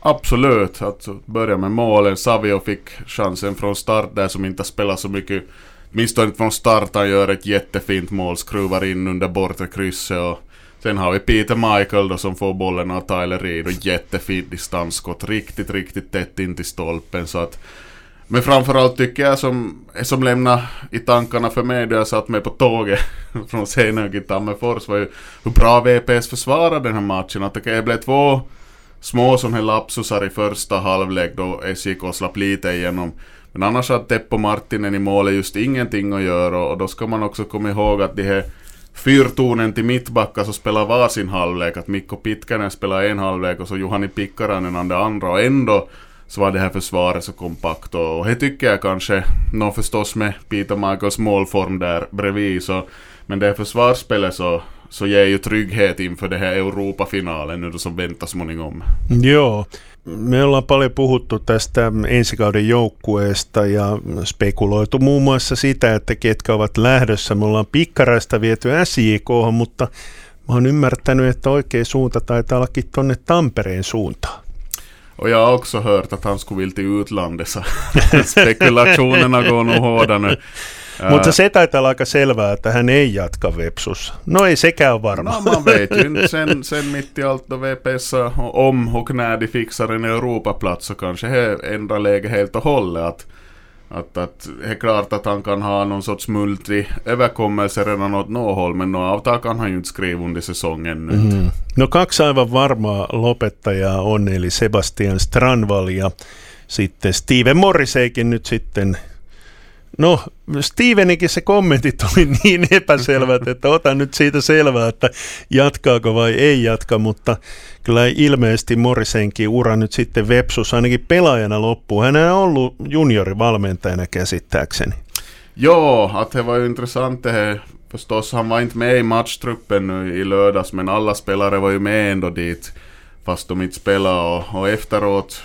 Absolut, 0.02 0.82
att 0.82 1.08
börja 1.32 1.56
med 1.56 1.70
målen. 1.70 2.16
Savio 2.16 2.60
fick 2.60 2.90
chansen 3.06 3.54
från 3.54 3.76
start 3.76 4.16
där 4.16 4.28
som 4.28 4.44
inte 4.44 4.64
spelar 4.64 4.96
så 4.96 5.08
mycket. 5.08 5.44
Minst 5.90 6.18
från 6.36 6.52
start, 6.52 6.94
han 6.94 7.08
gör 7.08 7.28
ett 7.28 7.46
jättefint 7.46 8.10
mål, 8.10 8.36
skruvar 8.36 8.84
in 8.84 9.08
under 9.08 9.28
bortre 9.28 9.66
krysset 9.66 10.18
och 10.18 10.38
sen 10.82 10.98
har 10.98 11.12
vi 11.12 11.18
Peter 11.18 11.54
Michael 11.54 12.08
då 12.08 12.16
som 12.16 12.36
får 12.36 12.54
bollen 12.54 12.90
av 12.90 13.00
Tyler 13.00 13.38
Reed 13.38 13.66
och 13.66 13.72
jättefint 13.72 14.50
distansskott, 14.50 15.24
riktigt, 15.24 15.70
riktigt 15.70 16.12
tätt 16.12 16.38
in 16.38 16.54
till 16.54 16.64
stolpen 16.64 17.26
så 17.26 17.38
att 17.38 17.58
men 18.30 18.42
framförallt 18.42 18.96
tycker 18.96 19.22
jag 19.22 19.38
som, 19.38 19.84
som 20.02 20.22
lämnar 20.22 20.62
i 20.90 20.98
tankarna 20.98 21.50
för 21.50 21.62
mig 21.62 21.86
då 21.86 21.96
jag 21.96 22.06
satt 22.06 22.28
med 22.28 22.44
på 22.44 22.50
tåget 22.50 23.00
från 23.48 23.66
Seinäjoki 23.66 24.18
till 24.18 24.28
Tammerfors 24.28 24.88
var 24.88 24.96
ju 24.96 25.08
hur 25.44 25.50
bra 25.50 25.80
VPS 25.80 26.28
försvarade 26.28 26.88
den 26.88 26.94
här 26.94 27.00
matchen. 27.00 27.42
Att 27.42 27.54
det 27.54 27.84
blev 27.84 27.96
två 27.96 28.40
små 29.00 29.38
sådana 29.38 29.56
här 29.56 29.64
lapsusar 29.64 30.26
i 30.26 30.30
första 30.30 30.78
halvlek 30.78 31.36
då 31.36 31.60
SJK 31.74 32.14
slapp 32.14 32.36
lite 32.36 32.68
igenom. 32.68 33.12
Men 33.52 33.62
annars 33.62 33.88
hade 33.88 34.04
Teppo 34.04 34.38
Martinen 34.38 34.94
i 34.94 34.98
målet 34.98 35.34
just 35.34 35.56
ingenting 35.56 36.12
att 36.12 36.22
göra 36.22 36.58
och 36.58 36.78
då 36.78 36.88
ska 36.88 37.06
man 37.06 37.22
också 37.22 37.44
komma 37.44 37.70
ihåg 37.70 38.02
att 38.02 38.16
de 38.16 38.22
här 38.22 38.44
fyrtonen 38.94 39.72
till 39.72 39.84
mittbackar 39.84 40.44
så 40.44 40.52
spelar 40.52 40.84
varsin 40.84 41.28
halvlek. 41.28 41.76
Att 41.76 41.88
Mikko 41.88 42.16
Pitkänen 42.16 42.70
spelar 42.70 43.02
en 43.02 43.18
halvlek 43.18 43.60
och 43.60 43.68
så 43.68 43.76
Juhani 43.76 44.08
Pikkarainen 44.08 44.72
den 44.72 44.92
andra 44.92 45.30
och 45.30 45.42
ändå 45.42 45.88
så 46.26 46.40
var 46.40 46.50
det 46.50 46.58
här 46.58 46.68
försvaret 46.68 47.24
så 47.24 47.32
kompakt 47.32 47.94
och, 47.94 48.18
och 48.18 48.26
det 48.26 48.34
tycker 48.34 48.66
jag 48.66 48.82
kanske, 48.82 49.24
nå 49.52 49.72
förstås 49.72 50.14
med 50.14 50.32
Peter 50.48 50.76
Michaels 50.76 51.18
målform 51.18 51.78
där 51.78 52.06
bredvid 52.10 52.62
så 52.62 52.88
men 53.26 53.38
det 53.38 53.46
här 53.46 53.54
försvarsspelet 53.54 54.34
så 54.34 54.62
så 54.90 55.06
ger 55.06 55.24
ju 55.24 55.38
trygghet 55.38 56.00
inför 56.00 56.28
det 56.28 56.38
här 56.38 56.52
Europafinalen 56.52 57.60
nu 57.60 57.72
som 57.72 57.96
väntar 57.96 58.26
småningom. 58.26 58.82
Jo. 59.10 59.64
Me 60.16 60.44
ollaan 60.44 60.64
paljon 60.64 60.90
puhuttu 60.90 61.38
tästä 61.38 61.92
ensikauden 62.08 62.68
joukkueesta 62.68 63.66
ja 63.66 63.98
spekuloitu 64.24 64.98
muun 64.98 65.22
muassa 65.22 65.56
sitä, 65.56 65.94
että 65.94 66.16
ketkä 66.16 66.54
ovat 66.54 66.76
lähdössä. 66.76 67.34
Me 67.34 67.44
ollaan 67.44 67.66
pikkaraista 67.66 68.40
viety 68.40 68.68
SJK, 68.84 69.28
mutta 69.52 69.88
mä 70.48 70.54
oon 70.54 70.66
ymmärtänyt, 70.66 71.26
että 71.26 71.50
oikea 71.50 71.84
suunta 71.84 72.20
taitaa 72.20 72.58
ollakin 72.58 72.88
tonne 72.94 73.14
Tampereen 73.24 73.84
suuntaan. 73.84 74.40
Och 75.18 75.30
jag 75.30 75.46
har 75.46 75.54
också 75.54 75.80
hört 75.80 76.12
att 76.12 76.24
han 76.24 76.38
skulle 76.38 76.58
vilja 76.58 76.74
till 76.74 76.86
utlandet 76.86 77.48
så 77.48 77.62
spekulationerna 78.26 79.42
går 79.42 79.64
nog 79.64 79.76
hårda 79.76 80.18
nu. 80.18 80.36
Mutta 81.10 81.32
se 81.32 81.50
taitaa 81.50 81.78
olla 81.78 81.88
aika 81.88 82.04
selvää, 82.04 82.52
että 82.52 82.72
hän 82.72 82.88
ei 82.88 83.14
jatka 83.14 83.56
Vepsussa. 83.56 84.14
No 84.26 84.46
ei 84.46 84.56
sekään 84.56 84.94
ole 84.94 85.02
varma. 85.02 85.30
No 85.30 85.40
man 85.40 85.64
vet 85.64 85.90
ju 85.90 86.28
sen, 86.28 86.64
sen 86.64 86.84
mitt 86.84 87.18
i 87.18 87.22
allt 87.22 87.50
då 87.50 87.60
VPS 87.60 88.14
om 88.52 88.96
och 88.96 89.14
när 89.14 89.40
de 89.40 89.46
fixar 89.46 89.92
en 89.92 90.04
Europaplats 90.04 90.86
så 90.86 90.94
kanske 90.94 91.28
det 91.28 91.74
ändrar 91.74 91.98
läge 91.98 92.28
helt 92.28 92.56
och 92.56 92.64
hållet. 92.64 93.04
Att, 93.04 93.26
att, 93.90 94.18
att 94.18 94.48
det 94.60 94.70
är 94.70 94.74
klart 94.74 95.12
att 95.12 95.24
han 95.24 95.42
kan 95.42 95.62
ha 95.62 95.84
någon 95.84 96.02
sorts 96.02 96.28
muntlig 96.28 96.92
överkommelse 97.04 97.84
redan 97.84 98.14
åt 98.14 98.28
något 98.28 98.54
håll, 98.54 98.74
men 98.74 98.92
något 98.92 99.18
avtal 99.18 99.38
kan 99.38 99.58
han 99.58 99.70
ju 99.70 99.76
inte 99.76 99.88
skriva 99.88 100.24
under 100.24 100.40
säsongen 100.40 101.06
nu. 101.06 101.12
Mm. 101.12 101.50
No 101.76 101.86
kaksi 101.86 102.22
aivan 102.22 102.50
varmaa 102.50 103.06
lopettajaa 103.12 104.02
on, 104.02 104.28
eli 104.28 104.50
Sebastian 104.50 105.20
Stranval 105.20 105.88
ja 105.88 106.10
sitten 106.66 107.12
Steven 107.12 107.56
Morriseikin 107.56 108.30
nyt 108.30 108.46
sitten 108.46 108.96
No, 109.98 110.20
Stevenikin 110.60 111.28
se 111.28 111.40
kommentit 111.40 112.02
oli 112.02 112.24
niin 112.44 112.66
epäselvät, 112.70 113.48
että 113.48 113.68
otan 113.68 113.98
nyt 113.98 114.14
siitä 114.14 114.40
selvää, 114.40 114.88
että 114.88 115.10
jatkaako 115.50 116.14
vai 116.14 116.32
ei 116.32 116.62
jatka, 116.62 116.98
mutta 116.98 117.36
kyllä 117.82 118.06
ilmeisesti 118.06 118.76
Morrisenkin 118.76 119.48
ura 119.48 119.76
nyt 119.76 119.92
sitten 119.92 120.28
Vepsus 120.28 120.74
ainakin 120.74 121.04
pelaajana 121.08 121.60
loppuu. 121.60 122.02
Hän 122.02 122.16
on 122.16 122.32
ollut 122.32 122.74
juniorivalmentajana 122.88 124.06
käsittääkseni. 124.06 124.94
Joo, 125.56 126.10
att 126.14 126.32
det 126.32 126.46
var 126.46 126.56
ju 126.56 126.66
intressant 126.66 127.22
det 127.22 127.32
här. 127.32 127.58
Förstås, 127.90 128.32
han 128.32 128.48
var 128.48 128.60
inte 128.60 128.78
med 128.78 128.98
i 128.98 129.02
matchtruppen 129.02 129.86
nu 129.86 130.20
i 130.20 130.24
lördags, 130.24 130.72
men 130.72 130.88
alla 130.88 131.14
spelare 131.14 131.58
var 131.58 131.70
ju 131.70 131.78
med 131.78 132.12
ändå 132.12 132.30
dit. 132.30 132.72
Fast 133.24 133.48
de 133.48 133.62
inte 133.62 133.74
spelade 133.74 134.20
och, 134.20 134.54
och 134.54 134.68
efteråt, 134.68 135.42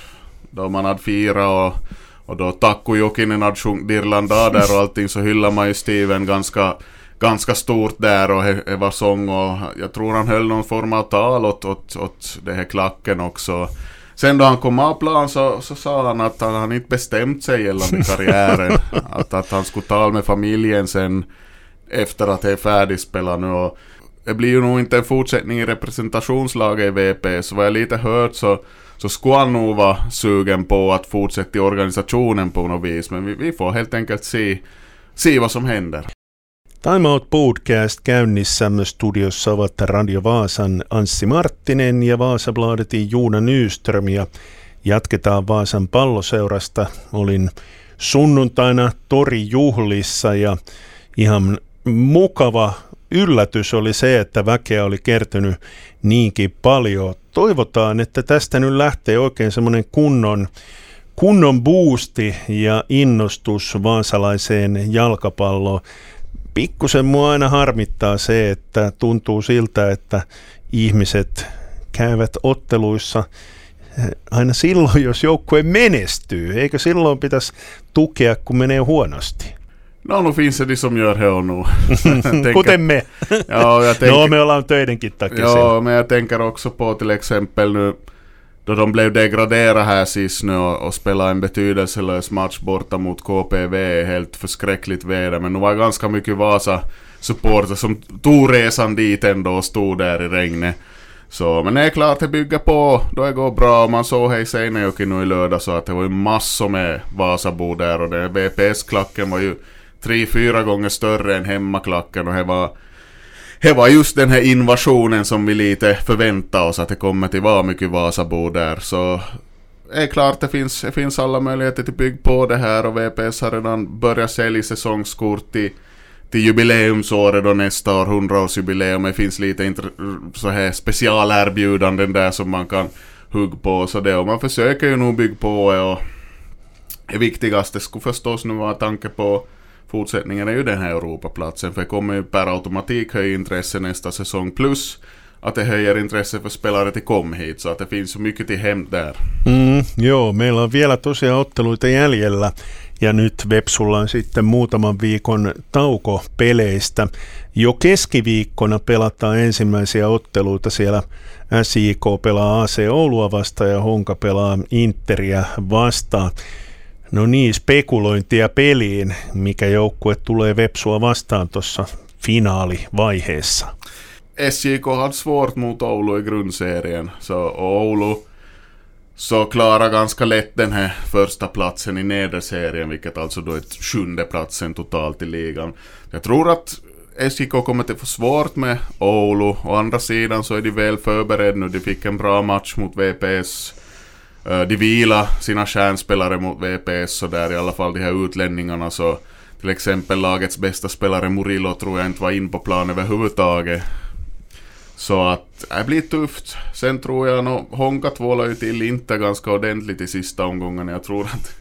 då 0.51 0.69
man 0.69 0.85
hade 0.85 1.00
firat 1.00 1.73
och 1.73 1.88
och 2.25 2.37
då 2.37 2.51
Takku 2.51 2.95
Jokinen 2.95 3.41
hade 3.41 3.55
sjungit 3.55 3.87
Dirlanda 3.87 4.49
där 4.49 4.73
och 4.73 4.79
allting 4.79 5.09
så 5.09 5.21
hyllar 5.21 5.51
man 5.51 5.67
ju 5.67 5.73
Steven 5.73 6.25
ganska, 6.25 6.75
ganska 7.19 7.55
stort 7.55 7.95
där 7.98 8.31
och 8.31 8.43
det 8.43 8.75
var 8.75 8.91
sång 8.91 9.29
och 9.29 9.57
jag 9.79 9.93
tror 9.93 10.13
han 10.13 10.27
höll 10.27 10.48
någon 10.48 10.63
form 10.63 10.93
av 10.93 11.03
tal 11.03 11.45
åt, 11.45 11.65
åt, 11.65 11.95
åt 11.95 12.39
det 12.43 12.53
här 12.53 12.63
klacken 12.63 13.19
också. 13.19 13.69
Sen 14.15 14.38
då 14.38 14.45
han 14.45 14.57
kom 14.57 14.79
av 14.79 14.93
plan 14.93 15.29
så, 15.29 15.62
så 15.62 15.75
sa 15.75 16.07
han 16.07 16.21
att 16.21 16.41
han, 16.41 16.53
han 16.53 16.71
inte 16.71 16.88
bestämt 16.89 17.43
sig 17.43 17.63
gällande 17.63 18.03
karriären. 18.07 18.77
att, 19.12 19.33
att 19.33 19.51
han 19.51 19.63
skulle 19.63 19.86
tala 19.86 20.13
med 20.13 20.25
familjen 20.25 20.88
sen 20.88 21.25
efter 21.89 22.27
att 22.27 22.41
det 22.41 22.51
är 22.51 22.55
färdigspelat 22.55 23.39
nu. 23.39 23.48
Och 23.48 23.77
det 24.24 24.33
blir 24.33 24.50
ju 24.50 24.62
nog 24.62 24.79
inte 24.79 24.98
en 24.98 25.03
fortsättning 25.03 25.59
i 25.59 25.65
representationslaget 25.65 26.88
i 26.88 26.89
VP, 26.89 27.43
så 27.43 27.55
vad 27.55 27.65
jag 27.65 27.74
lite 27.74 27.98
hört 27.98 28.36
så 28.36 28.63
så 29.03 29.10
skulle 29.10 29.36
han 29.36 29.53
nog 29.53 29.75
vara 29.75 29.98
sugen 30.10 30.65
på 30.65 30.93
att 30.93 31.05
fortsätta 31.05 31.57
i 31.57 31.62
organisationen 31.62 32.51
på 32.51 32.67
något 32.67 32.83
vis. 32.83 33.12
Men 33.12 33.25
vi, 33.25 33.36
vi 33.36 33.51
får 33.51 33.72
helt 33.72 33.93
enkelt 33.93 34.24
se, 34.24 34.60
se 35.15 35.39
vad 35.39 35.51
som 35.51 35.65
händer. 35.65 36.05
Time 36.81 37.10
Out 37.10 37.29
Podcast 37.29 38.03
käynnissä 38.03 38.72
studiossa 38.83 39.53
ovat 39.53 39.81
Radio 39.81 40.24
Vaasan 40.24 40.83
Anssi 40.89 41.25
Marttinen 41.25 42.03
ja 42.03 42.19
Vaasabladetin 42.19 43.12
Juuna 43.12 43.39
Nyström 43.39 44.10
ja 44.10 44.27
jatketaan 44.83 45.48
Vaasan 45.48 45.88
palloseurasta. 45.88 46.88
Olin 47.13 47.50
sunnuntaina 47.98 48.91
torijuhlissa 49.10 50.36
ja 50.36 50.57
ihan 51.17 51.57
mukava 51.86 52.74
yllätys 53.12 53.74
oli 53.74 53.93
se, 53.93 54.19
että 54.19 54.45
väkeä 54.45 54.86
oli 54.86 54.98
kertynyt 55.03 55.55
niinkin 56.03 56.55
paljon. 56.62 57.15
Toivotaan, 57.33 57.99
että 57.99 58.23
tästä 58.23 58.59
nyt 58.59 58.73
lähtee 58.73 59.19
oikein 59.19 59.51
semmoinen 59.51 59.85
kunnon, 59.91 60.47
kunnon 61.15 61.63
boosti 61.63 62.35
ja 62.47 62.83
innostus 62.89 63.77
vaasalaiseen 63.83 64.93
jalkapalloon. 64.93 65.81
Pikkusen 66.53 67.05
mua 67.05 67.31
aina 67.31 67.49
harmittaa 67.49 68.17
se, 68.17 68.51
että 68.51 68.91
tuntuu 68.99 69.41
siltä, 69.41 69.91
että 69.91 70.21
ihmiset 70.71 71.45
käyvät 71.91 72.37
otteluissa 72.43 73.23
aina 74.31 74.53
silloin, 74.53 75.03
jos 75.03 75.23
joukkue 75.23 75.63
menestyy. 75.63 76.59
Eikö 76.59 76.79
silloin 76.79 77.19
pitäisi 77.19 77.53
tukea, 77.93 78.35
kun 78.35 78.57
menee 78.57 78.79
huonosti? 78.79 79.55
No, 80.05 80.22
nu 80.22 80.33
finns 80.33 80.57
det 80.57 80.65
de 80.65 80.75
som 80.75 80.98
gör 80.98 81.15
det 81.15 81.29
och 81.29 81.45
nu. 81.45 81.63
Kuten 82.53 82.86
me. 82.86 83.01
ja, 83.48 83.83
jag 83.83 83.95
tänker, 84.00 84.17
no, 84.17 84.27
me 84.27 84.41
ollaan 84.41 84.63
töidenkin 84.63 85.12
takia 85.12 85.39
Ja, 85.39 85.81
men 85.81 85.93
jag 85.93 86.10
tänker 86.10 86.41
också 86.41 86.69
på 86.69 86.93
till 86.93 87.12
exempel 87.12 87.74
nu 87.74 87.93
då 88.65 88.75
de 88.75 88.91
blev 88.91 89.13
degraderade 89.13 89.83
här 89.83 90.05
sist 90.05 90.43
nu 90.43 90.57
och, 90.57 90.88
och 90.88 90.93
spelade 90.93 91.31
en 91.31 91.41
betydelselös 91.41 92.31
match 92.31 92.60
borta 92.60 92.98
mot 92.98 93.22
KPV, 93.22 94.03
helt 94.05 94.36
förskräckligt 94.36 95.03
väder, 95.03 95.39
men 95.39 95.53
det 95.53 95.60
var 95.60 95.75
ganska 95.75 96.10
mycket 96.10 96.38
Vasa 96.38 96.81
supporter 97.19 97.75
som 97.75 97.95
tog 98.22 98.53
resan 98.53 98.95
dit 98.95 99.24
ändå 99.24 99.51
och 99.51 99.65
stod 99.65 99.98
där 99.98 100.22
i 100.22 100.27
regnet. 100.27 100.75
Så, 101.29 101.63
men 101.63 101.74
det 101.74 101.81
är 101.81 101.89
klart 101.89 102.19
det 102.19 102.27
bygger 102.27 102.57
på, 102.57 103.01
då 103.12 103.25
det 103.25 103.31
går 103.31 103.51
bra. 103.51 103.88
Man 103.88 104.05
såg 104.05 104.31
här 104.31 104.39
i 104.39 104.45
Seinäjoki 104.45 105.05
nu 105.05 105.22
i 105.22 105.25
lördag 105.25 105.62
så 105.62 105.72
att 105.72 105.86
det 105.86 105.93
var 105.93 106.03
ju 106.03 106.10
massor 106.10 106.69
med 106.69 107.01
Vasabo 107.15 107.75
där 107.75 108.01
och 108.01 108.10
den 108.10 108.33
VPS-klacken 108.33 109.29
var 109.29 109.39
ju 109.39 109.55
tre, 110.03 110.25
fyra 110.25 110.63
gånger 110.63 110.89
större 110.89 111.38
än 111.38 111.45
hemmaklacken 111.45 112.27
och 112.27 112.33
det 112.33 112.43
var 112.43 112.77
det 113.63 113.74
var 113.74 113.88
just 113.88 114.15
den 114.15 114.29
här 114.29 114.41
invasionen 114.41 115.25
som 115.25 115.45
vi 115.45 115.53
lite 115.53 115.95
förväntade 115.95 116.69
oss 116.69 116.79
att 116.79 116.89
det 116.89 116.95
kommer 116.95 117.27
till 117.27 117.41
vara 117.41 117.63
mycket 117.63 117.89
Vasabo 117.89 118.50
där. 118.50 118.75
Så 118.75 119.19
är 119.93 120.07
klart 120.07 120.39
det 120.39 120.48
finns, 120.48 120.81
det 120.81 120.91
finns 120.91 121.19
alla 121.19 121.39
möjligheter 121.39 121.83
till 121.83 121.93
bygg 121.93 122.24
på 122.24 122.45
det 122.45 122.57
här 122.57 122.86
och 122.86 122.98
VPS 122.98 123.41
har 123.41 123.51
redan 123.51 124.00
börjat 124.00 124.31
sälja 124.31 124.63
säsongskort 124.63 125.51
till, 125.51 125.72
till 126.29 126.41
jubileumsåret 126.41 127.45
och 127.45 127.57
nästa 127.57 128.01
år, 128.01 128.05
100-årsjubileum. 128.05 129.05
Det 129.05 129.13
finns 129.13 129.39
lite 129.39 129.74
så 130.33 130.50
här 130.50 130.72
specialerbjudanden 130.72 132.13
där 132.13 132.31
som 132.31 132.50
man 132.50 132.67
kan 132.67 132.88
hugga 133.29 133.55
på. 133.55 133.88
Så 133.88 134.00
det, 134.00 134.15
och 134.15 134.25
man 134.25 134.39
försöker 134.39 134.88
ju 134.88 134.95
nog 134.95 135.15
bygga 135.15 135.36
på 135.36 135.72
det 135.72 135.79
och 135.79 136.00
det 137.12 137.17
viktigaste 137.17 137.79
skulle 137.79 138.01
förstås 138.01 138.45
nu 138.45 138.53
vara 138.53 138.74
tanke 138.74 139.10
på 139.10 139.48
fortsättningen 139.87 140.47
är 140.47 140.51
ju 140.51 140.63
den 140.63 140.77
här 140.77 140.89
Europaplatsen 140.89 141.73
för 141.73 141.81
det 141.81 141.87
kommer 141.87 142.13
ju 142.13 142.23
per 142.23 142.47
automatik 142.47 143.13
höja 143.13 143.35
intresse 143.35 143.79
nästa 143.79 144.11
säsong 144.11 144.51
plus 144.51 144.99
att 145.39 145.55
det 145.55 145.63
höjer 145.63 145.97
intresse 145.97 146.39
för 146.39 146.49
spelare 146.49 146.91
till 146.91 147.01
kom 147.01 147.33
hit 147.33 147.61
så 147.61 147.69
att 147.69 147.77
det 147.77 147.87
finns 147.87 148.11
så 148.11 148.19
mycket 148.19 148.47
till 148.47 148.57
hämt 148.57 148.91
där. 148.91 149.15
Mm, 149.45 149.83
joo, 149.97 150.33
meillä 150.33 150.61
on 150.61 150.71
vielä 150.71 150.97
tosiaan 150.97 151.39
otteluita 151.39 151.87
jäljellä 151.87 152.51
ja 153.01 153.13
nyt 153.13 153.49
Vepsulla 153.49 153.99
on 153.99 154.07
sitten 154.07 154.45
muutaman 154.45 154.99
viikon 155.01 155.53
tauko 155.71 156.23
peleistä. 156.37 157.07
Jo 157.55 157.73
keskiviikkona 157.73 158.79
pelataan 158.79 159.39
ensimmäisiä 159.39 160.09
otteluita 160.09 160.69
siellä 160.69 161.03
SIK 161.63 162.05
pelaa 162.21 162.61
AC 162.61 162.79
Oulua 162.89 163.31
vastaan 163.31 163.69
ja 163.69 163.81
Honka 163.81 164.15
pelaa 164.15 164.57
Interia 164.71 165.43
vastaan. 165.69 166.31
No 167.13 167.25
niin, 167.25 167.53
spekulointia 167.53 168.50
peliin, 168.50 169.15
mikä 169.34 169.67
joukkue 169.67 170.15
tulee 170.15 170.55
Vepsua 170.55 171.01
vastaan 171.01 171.50
tuossa 171.50 171.86
finaalivaiheessa. 172.20 173.67
SJK 174.50 174.86
hade 174.86 175.13
svårt 175.13 175.55
mot 175.55 175.82
Oulu 175.82 176.17
i 176.17 176.24
grundserien, 176.24 177.12
så 177.20 177.55
Oulu. 177.58 178.24
Så 179.15 179.46
klarar 179.46 179.89
ganska 179.89 180.25
lätt 180.25 180.58
den 180.58 180.74
här 180.74 180.89
första 181.12 181.48
platsen 181.48 181.98
i 181.98 182.03
nederserien, 182.03 182.89
vilket 182.89 183.17
alltså 183.17 183.41
då 183.41 183.53
är 183.53 183.62
sjunde 183.82 184.24
platsen 184.24 184.74
totalt 184.74 185.22
i 185.22 185.25
ligan. 185.25 185.74
Jag 186.12 186.24
tror 186.24 186.51
att 186.51 186.79
SJK 187.32 187.51
kommer 187.65 187.91
att 187.91 188.00
få 188.00 188.05
svårt 188.05 188.55
med 188.55 188.77
Oulu, 189.00 189.55
å 189.63 189.75
andra 189.75 190.00
sidan 190.00 190.43
så 190.43 190.55
är 190.55 190.62
de 190.62 190.72
väl 190.72 190.98
förberedda 190.98 191.58
nu, 191.58 191.67
de 191.67 191.79
fick 191.79 192.05
en 192.05 192.17
bra 192.17 192.41
match 192.41 192.75
mot 192.77 192.96
VPS 192.96 193.74
de 194.43 194.75
vilar 194.75 195.25
sina 195.41 195.65
stjärnspelare 195.65 196.39
mot 196.39 196.57
VPS 196.62 197.12
så 197.12 197.27
där 197.27 197.51
i 197.51 197.55
alla 197.55 197.71
fall 197.71 197.93
de 197.93 198.00
här 198.00 198.25
utlänningarna 198.25 198.89
så 198.89 199.19
till 199.62 199.69
exempel 199.69 200.19
lagets 200.19 200.57
bästa 200.57 200.89
spelare 200.89 201.29
Murillo 201.29 201.73
tror 201.73 202.00
jag 202.00 202.05
inte 202.05 202.21
var 202.21 202.31
in 202.31 202.50
på 202.50 202.59
plan 202.59 202.89
överhuvudtaget. 202.89 203.83
Så 204.95 205.27
att 205.27 205.65
det 205.69 205.83
blir 205.85 206.01
tufft. 206.01 206.57
Sen 206.73 207.00
tror 207.00 207.27
jag 207.27 207.43
nog 207.43 207.67
Honka 207.71 208.09
tvålar 208.09 208.45
ju 208.45 208.55
till 208.55 208.81
inte 208.81 209.17
ganska 209.17 209.51
ordentligt 209.51 210.01
i 210.01 210.07
sista 210.07 210.45
omgången. 210.45 210.88
Jag 210.88 211.03
tror 211.03 211.25
att 211.25 211.55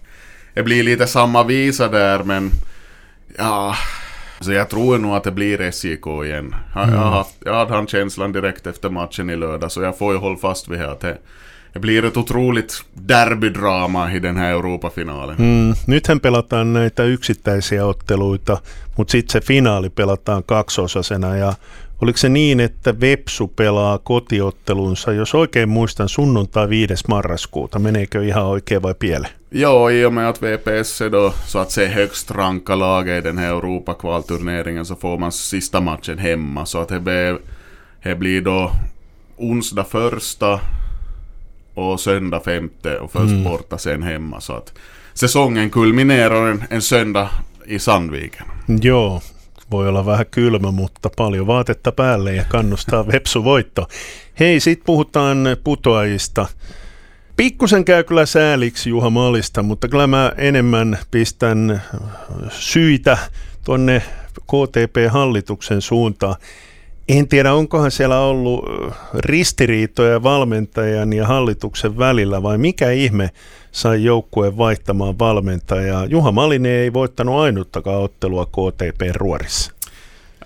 det 0.55 0.63
blir 0.63 0.83
lite 0.83 1.07
samma 1.07 1.45
visa 1.45 1.89
där 1.89 2.23
men 2.25 2.51
ja, 3.39 3.75
så 4.41 4.53
jag 4.53 4.69
tror 4.69 4.99
nog 4.99 5.15
att 5.15 5.25
det 5.25 5.33
blir 5.33 5.71
SJK 5.71 6.07
igen. 6.25 6.55
Jag, 6.75 6.83
mm. 6.83 6.95
jag, 6.95 7.03
haft, 7.03 7.37
jag 7.45 7.55
hade 7.55 7.75
han 7.75 7.87
känslan 7.87 8.33
direkt 8.33 8.67
efter 8.67 8.91
matchen 8.91 9.31
i 9.31 9.37
lördag 9.37 9.73
så 9.73 9.83
jag 9.83 9.99
får 9.99 10.13
ju 10.13 10.19
hålla 10.19 10.37
fast 10.37 10.69
vid 10.69 10.79
det 10.79 11.19
det 11.75 11.81
blir 11.81 12.05
ett 12.05 12.17
otroligt 12.17 12.83
derbydrama 13.09 14.13
i 14.13 14.21
den 14.21 14.37
här 14.37 14.51
Europafinalen. 14.51 15.37
Mm, 15.37 15.75
nythän 15.87 16.21
pelataan 16.21 16.73
näitä 16.73 17.05
yksittäisiä 17.05 17.87
otteluita, 17.87 18.59
mutta 18.97 19.13
sitten 19.13 19.33
se 19.33 19.41
finaali 19.41 19.91
pelataan 19.91 20.45
kaksosasena 20.45 21.37
ja 21.37 21.53
Oliko 22.03 22.19
se 22.19 22.29
niin, 22.29 22.61
että 22.61 23.01
Vepsu 23.01 23.49
pelaa 23.49 23.99
kotiottelunsa, 23.99 25.13
jos 25.13 25.35
oikein 25.35 25.69
muistan, 25.69 26.09
sunnuntai 26.09 26.69
5. 26.69 26.95
marraskuuta? 27.09 27.79
Meneekö 27.79 28.25
ihan 28.25 28.45
oikein 28.45 28.83
vai 28.83 28.95
piele? 28.95 29.29
Joo, 29.51 29.91
i 29.91 30.05
och 30.05 30.15
med 30.15 30.29
att 30.29 30.43
VPS 30.43 31.01
är 31.01 31.11
då 31.11 31.35
så 31.47 31.59
att 31.59 31.71
säga 31.71 31.89
högst 31.89 32.31
ranka 32.31 32.79
laget 32.79 33.19
i 33.19 33.29
den 33.29 33.39
här 33.39 33.49
Europakvalturneringen 33.49 34.85
så 34.85 34.97
får 34.97 35.19
man 35.19 35.33
sista 35.33 35.81
matchen 35.81 36.19
hemma. 36.19 36.67
Så 36.67 36.79
att 36.79 36.89
det 36.89 37.01
blir, 37.01 37.39
det 38.05 38.15
blir 38.15 38.41
då 38.41 38.73
onsdag 39.37 39.85
första 39.85 40.61
och 41.75 42.01
söndag 42.01 42.41
femte 42.41 42.99
och 42.99 43.13
först 43.13 43.33
mm. 43.33 43.45
borta 43.45 43.79
sen 43.79 44.03
hemma. 44.03 44.41
Så 44.41 44.53
att 44.53 44.75
säsongen 45.15 45.71
kulminerar 45.71 46.51
en, 46.51 46.65
en 46.71 46.83
söndag 46.83 47.29
i 47.67 47.79
Sandviken. 47.79 48.47
Joo, 48.83 49.21
voi 49.71 49.89
olla 49.89 50.07
vähän 50.07 50.27
kylmä, 50.27 50.71
mutta 50.71 51.11
paljon 51.17 51.47
vaatetta 51.47 51.93
päälle 51.93 52.35
ja 52.35 52.45
kannustaa 52.45 53.07
Vepsu 53.13 53.45
voitto. 53.45 53.89
Hei, 54.41 54.61
sit 54.61 54.85
puhutaan 54.85 55.47
putoajista. 55.65 56.47
Pikkusen 57.37 57.85
käy 57.85 58.05
kyllä 58.05 58.27
sääliksi 58.27 58.91
Juha 58.91 59.11
Malista, 59.11 59.63
mutta 59.63 59.89
kyllä 59.89 60.07
mä 60.07 60.33
enemmän 60.37 60.99
pistän 61.11 61.83
syitä 62.51 63.19
tuonne 63.65 64.03
KTP-hallituksen 64.41 65.81
suuntaan. 65.81 66.35
En 67.09 67.29
tiedä, 67.29 67.53
onkohan 67.53 67.91
siellä 67.91 68.21
ollut 68.21 68.65
ristiriitoja 69.15 70.23
valmentajan 70.23 71.13
ja 71.13 71.27
hallituksen 71.27 71.99
välillä 71.99 72.43
vai 72.43 72.59
mikä 72.59 72.91
ihme 72.91 73.31
sai 73.73 74.05
joukkueen 74.05 74.59
vaihtamaan 74.59 75.19
valmentajaa. 75.19 76.05
Juha 76.05 76.33
Malinen 76.33 76.73
ei 76.73 76.93
voittanut 76.93 77.41
ainuttakaan 77.41 78.03
ottelua 78.03 78.47
KTP 78.47 79.17
Ruorissa. 79.17 79.73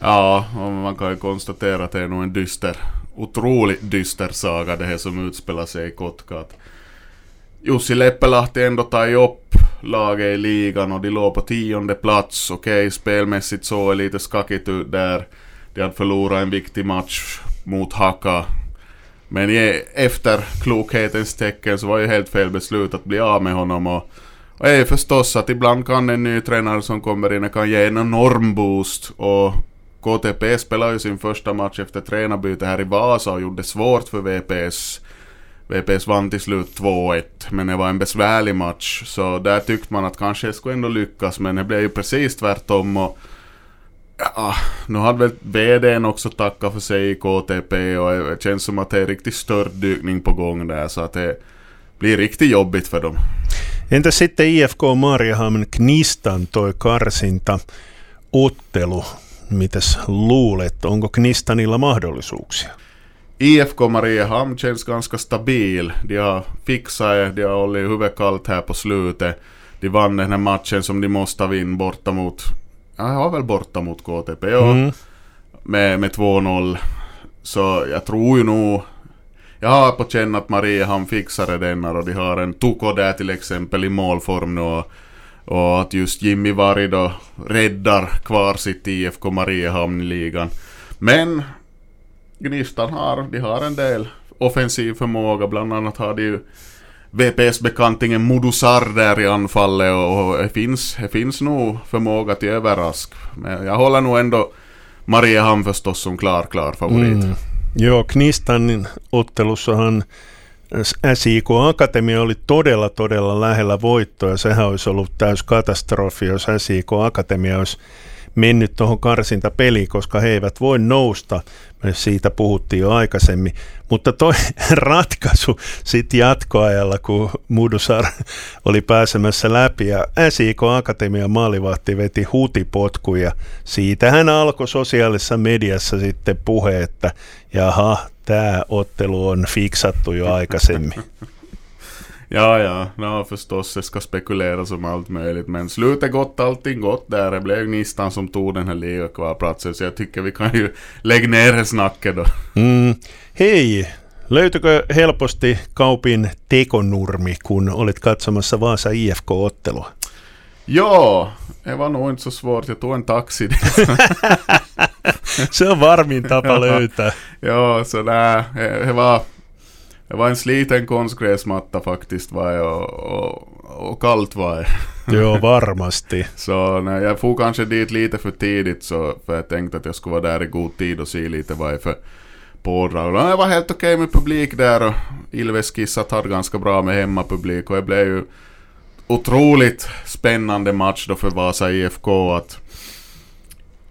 Ja, 0.00 0.44
man 0.54 0.96
kan 0.96 1.10
ju 1.10 1.16
konstatera 1.16 1.84
att 1.84 1.92
det 1.92 2.34
dyster, 2.34 2.76
otroligt 3.16 3.90
dyster 3.90 4.28
saga 4.32 4.76
det 4.76 4.86
här 4.86 4.98
som 4.98 5.28
utspelar 5.28 5.66
sig 5.66 5.88
i 5.88 5.90
Kotka. 5.90 6.44
Jussi 7.62 7.94
Leppelahti 7.94 8.62
ändå 8.62 8.82
tar 8.82 9.14
upp 9.14 9.54
laget 9.82 10.34
i 10.34 10.36
ligan 10.36 10.92
och 10.92 11.00
de 11.00 11.10
låg 11.10 11.34
på 11.34 11.40
tionde 11.40 11.94
plats. 11.94 12.50
Okej, 12.50 12.80
okay, 12.80 12.90
spelmässigt 12.90 13.64
så 13.64 13.90
är 13.90 13.94
lite 13.94 14.18
skakigt 14.18 14.68
där. 14.86 15.26
De 15.76 15.82
hade 15.82 15.94
förlorat 15.94 16.42
en 16.42 16.50
viktig 16.50 16.86
match 16.86 17.40
mot 17.64 17.92
Haka. 17.92 18.44
Men 19.28 19.50
i 19.50 19.82
efterklokhetens 19.94 21.34
tecken 21.34 21.78
så 21.78 21.86
var 21.86 21.98
ju 21.98 22.06
helt 22.06 22.28
fel 22.28 22.50
beslut 22.50 22.94
att 22.94 23.04
bli 23.04 23.18
av 23.18 23.42
med 23.42 23.54
honom. 23.54 23.86
Och, 23.86 24.10
och 24.58 24.68
är 24.68 24.84
förstås 24.84 25.36
att 25.36 25.50
ibland 25.50 25.86
kan 25.86 26.10
en 26.10 26.22
ny 26.22 26.40
tränare 26.40 26.82
som 26.82 27.00
kommer 27.00 27.32
in 27.32 27.50
kan 27.50 27.70
ge 27.70 27.84
en 27.84 27.98
enorm 27.98 28.54
boost. 28.54 29.12
Och 29.16 29.54
KTP 30.00 30.58
spelade 30.58 30.92
ju 30.92 30.98
sin 30.98 31.18
första 31.18 31.52
match 31.52 31.78
efter 31.78 32.00
tränarbyte 32.00 32.66
här 32.66 32.80
i 32.80 32.84
Vasa 32.84 33.32
och 33.32 33.40
gjorde 33.40 33.56
det 33.56 33.66
svårt 33.66 34.08
för 34.08 34.20
VPS. 34.20 35.00
VPS 35.68 36.06
vann 36.06 36.30
till 36.30 36.40
slut 36.40 36.80
2-1, 36.80 37.22
men 37.50 37.66
det 37.66 37.76
var 37.76 37.88
en 37.88 37.98
besvärlig 37.98 38.54
match. 38.54 39.02
Så 39.06 39.38
där 39.38 39.60
tyckte 39.60 39.92
man 39.92 40.04
att 40.04 40.18
kanske 40.18 40.46
det 40.46 40.52
skulle 40.52 40.74
ändå 40.74 40.88
lyckas, 40.88 41.40
men 41.40 41.56
det 41.56 41.64
blev 41.64 41.80
ju 41.80 41.88
precis 41.88 42.36
tvärtom. 42.36 42.96
Och 42.96 43.18
Ja, 44.18 44.54
nu 44.86 44.98
hade 44.98 45.18
väl 45.18 45.32
VDn 45.40 46.04
också 46.04 46.30
tackat 46.30 46.72
för 46.72 46.80
sig 46.80 47.10
i 47.10 47.14
KTP 47.14 47.96
och 47.96 48.10
det 48.10 48.42
känns 48.42 48.62
som 48.64 48.78
att 48.78 48.90
det 48.90 48.98
är 48.98 49.06
riktigt 49.06 49.34
störtdykning 49.34 50.20
på 50.20 50.32
gång 50.32 50.66
där 50.66 50.88
så 50.88 51.00
att 51.00 51.12
det 51.12 51.36
blir 51.98 52.16
riktigt 52.16 52.50
jobbigt 52.50 52.88
för 52.88 53.00
dem. 53.00 53.16
Entä 53.90 54.12
sitten 54.12 54.46
IFK 54.46 54.94
Mariehamn 54.94 55.66
Knistan 55.66 56.46
toi 56.46 56.72
karsinta 56.72 57.58
ottelu? 58.30 59.02
Mitäs 59.48 59.98
luulet, 60.08 60.84
onko 60.84 61.08
Knistanilla 61.08 61.78
mahdollisuuksia? 61.78 62.70
IFK 63.38 63.88
Mariehamn 63.88 64.58
känns 64.58 64.84
ganska 64.84 65.18
stabil. 65.18 65.92
De 66.04 66.16
har 66.16 66.42
fixat 66.64 67.08
det, 67.08 67.30
de 67.30 67.42
har 67.42 67.54
hållit 67.54 67.90
huvudet 67.90 68.16
kallt 68.16 68.46
här 68.46 68.62
på 68.62 68.74
slutet. 68.74 69.40
De 69.80 69.88
vann 69.88 70.16
den 70.16 70.30
här 70.30 70.38
matchen 70.38 70.82
som 70.82 71.00
de 71.00 71.08
måste 71.08 71.46
vinna 71.46 71.76
borta 71.76 72.12
mot 72.12 72.42
jag 72.96 73.04
har 73.04 73.30
väl 73.30 73.42
borta 73.42 73.80
mot 73.80 74.04
KTP 74.04 74.54
och 74.54 74.72
mm. 74.72 74.92
med, 75.62 76.00
med 76.00 76.10
2-0. 76.10 76.78
Så 77.42 77.86
jag 77.90 78.04
tror 78.04 78.38
ju 78.38 78.44
nog... 78.44 78.82
Jag 79.60 79.68
har 79.68 79.92
på 79.92 80.04
känn 80.04 80.34
att 80.34 80.48
Mariehamn 80.48 81.06
fixar 81.06 81.58
den 81.58 81.84
och 81.84 82.04
de 82.04 82.12
har 82.12 82.36
en 82.36 82.54
Tuko 82.54 82.92
där 82.92 83.12
till 83.12 83.30
exempel 83.30 83.84
i 83.84 83.88
målform 83.88 84.54
nu 84.54 84.60
och, 84.60 84.90
och 85.44 85.80
att 85.80 85.94
just 85.94 86.22
Jimmy 86.22 86.52
Varg 86.52 86.88
då 86.88 87.12
räddar 87.46 88.06
kvar 88.06 88.54
sitt 88.54 88.88
IFK 88.88 89.30
Mariehamn 89.30 90.00
i 90.00 90.04
ligan. 90.04 90.48
Men 90.98 91.42
Gnistan 92.38 92.92
har, 92.92 93.26
de 93.30 93.38
har 93.38 93.64
en 93.64 93.76
del 93.76 94.08
offensiv 94.38 94.94
förmåga, 94.94 95.46
bland 95.46 95.72
annat 95.72 95.96
har 95.96 96.14
de 96.14 96.22
ju 96.22 96.40
VPS-bekantingen 97.10 98.22
Modusar 98.22 98.94
där 98.94 99.20
i 99.20 99.26
anfallet 99.26 99.92
och 99.92 100.38
det 100.38 100.48
finns, 100.48 100.96
det 101.00 101.08
finns 101.08 101.40
nog 101.40 101.78
förmåga 101.88 102.34
till 102.34 102.48
överrask. 102.48 103.12
Men 103.34 103.66
jag 103.66 103.76
håller 103.76 104.00
nog 104.00 104.18
ändå 104.18 104.52
Mariehamn 105.04 105.64
förstås 105.64 105.98
som 105.98 106.16
klar, 106.16 106.42
klar 106.42 106.72
favorit. 106.72 107.24
Mm. 107.24 107.34
Joo, 107.74 108.04
Knistan 108.04 108.86
ottelussahan 109.10 110.04
SIK 111.14 111.50
Akatemia 111.50 112.22
oli 112.22 112.34
todella, 112.46 112.88
todella 112.88 113.40
lähellä 113.40 113.80
voittoa. 113.80 114.36
Sehän 114.36 114.66
olisi 114.66 114.90
ollut 114.90 115.12
täys 115.18 115.42
katastrofi, 115.42 116.26
jos 116.26 116.46
SIK 116.58 116.92
Akatemia 116.92 117.58
olisi 117.58 117.78
mennyt 118.36 118.72
tuohon 118.76 119.00
karsintapeliin, 119.00 119.88
koska 119.88 120.20
he 120.20 120.28
eivät 120.28 120.60
voi 120.60 120.78
nousta. 120.78 121.40
Me 121.82 121.94
siitä 121.94 122.30
puhuttiin 122.30 122.80
jo 122.80 122.90
aikaisemmin. 122.90 123.54
Mutta 123.90 124.12
toi 124.12 124.32
ratkaisu 124.70 125.60
sitten 125.84 126.20
jatkoajalla, 126.20 126.98
kun 126.98 127.30
Mudusar 127.48 128.04
oli 128.64 128.80
pääsemässä 128.80 129.52
läpi 129.52 129.86
ja 129.86 130.06
SIK 130.28 130.62
Akatemian 130.62 131.30
maalivahti 131.30 131.96
veti 131.96 132.22
hutipotkuja. 132.22 133.32
Siitähän 133.64 134.28
alkoi 134.28 134.68
sosiaalisessa 134.68 135.36
mediassa 135.36 135.98
sitten 135.98 136.38
puhe, 136.44 136.82
että 136.82 137.10
jaha, 137.54 137.98
tämä 138.24 138.62
ottelu 138.68 139.28
on 139.28 139.44
fiksattu 139.48 140.12
jo 140.12 140.32
aikaisemmin. 140.34 141.02
Ja, 142.28 142.58
ja, 142.58 142.86
no 142.96 143.24
förstås, 143.24 143.74
det 143.74 143.82
ska 143.82 144.00
spekuleras 144.00 144.70
om 144.70 144.84
allt 144.84 145.08
möjligt. 145.08 145.48
Men 145.48 145.68
slutet 145.68 146.12
gott, 146.12 146.40
allting 146.40 146.80
gott 146.80 147.04
där. 147.08 147.30
Det 147.30 147.40
blev 147.40 147.66
Gnistan 147.66 148.10
som 148.10 148.28
tog 148.28 148.54
den 148.54 148.68
här 148.68 148.74
ligakvalplatsen. 148.74 149.74
Så 149.74 149.84
jag 149.84 149.96
tycker 149.96 150.22
vi 150.22 150.32
kan 150.32 150.54
ju 150.54 150.74
lägga 151.02 151.28
ner 151.28 151.52
det 151.52 151.64
snacket 151.64 152.16
då. 152.16 152.24
Mm. 152.54 152.94
Hei, 153.32 153.88
löytyykö 154.28 154.82
helposti 154.88 155.58
Kaupin 155.74 156.28
tekonurmi, 156.48 157.34
kun 157.34 157.68
olit 157.68 158.00
katsomassa 158.00 158.56
Vaasa 158.56 158.92
IFK-ottelua? 158.92 159.86
Ja, 160.64 161.32
det 161.64 161.74
var 161.74 161.88
nog 161.88 162.10
inte 162.10 162.22
så 162.22 162.30
svårt. 162.30 162.68
Jag 162.68 162.80
tog 162.80 162.94
en 162.94 163.02
taxi 163.02 163.48
Se 165.50 165.68
on 165.68 165.80
varmin 165.80 166.22
tapa 166.22 166.58
löytää. 166.60 167.12
ja, 167.40 167.84
så 167.84 168.02
där, 168.02 168.44
det 168.86 168.92
var 168.92 169.20
det 170.08 170.16
var 170.16 170.28
en 170.28 170.36
sliten 170.36 170.86
konstgräsmatta 170.86 171.80
faktiskt 171.80 172.32
var 172.32 172.52
det, 172.52 172.60
och, 172.60 172.90
och, 172.90 173.48
och 173.90 174.00
kallt 174.00 174.36
var 174.36 174.56
det. 174.56 174.66
Jo, 175.08 175.38
varmasti. 175.42 176.26
så 176.36 176.80
nej, 176.80 177.02
jag 177.02 177.20
får 177.20 177.36
kanske 177.36 177.64
dit 177.64 177.90
lite 177.90 178.18
för 178.18 178.30
tidigt 178.30 178.82
så 178.82 179.14
för 179.26 179.34
jag 179.36 179.48
tänkte 179.48 179.76
att 179.76 179.84
jag 179.84 179.94
skulle 179.94 180.12
vara 180.12 180.32
där 180.32 180.42
i 180.42 180.46
god 180.46 180.76
tid 180.76 181.00
och 181.00 181.08
se 181.08 181.28
lite 181.28 181.54
vad 181.54 181.70
det 181.70 181.74
är 181.74 181.78
för 181.78 181.96
pådrag. 182.62 183.14
Det 183.14 183.36
var 183.36 183.46
helt 183.46 183.70
okej 183.70 183.94
okay 183.94 184.00
med 184.00 184.12
publik 184.12 184.56
där 184.56 184.86
och 184.86 184.94
Ilves 185.30 185.70
Kissat 185.70 186.10
hade 186.10 186.28
ganska 186.28 186.58
bra 186.58 186.82
med 186.82 186.94
hemmapublik 186.94 187.70
och 187.70 187.76
det 187.76 187.82
blev 187.82 188.06
ju 188.06 188.24
otroligt 189.06 189.88
spännande 190.04 190.72
match 190.72 191.06
då 191.08 191.14
för 191.14 191.30
Vasa 191.30 191.72
IFK 191.72 192.32
att 192.32 192.58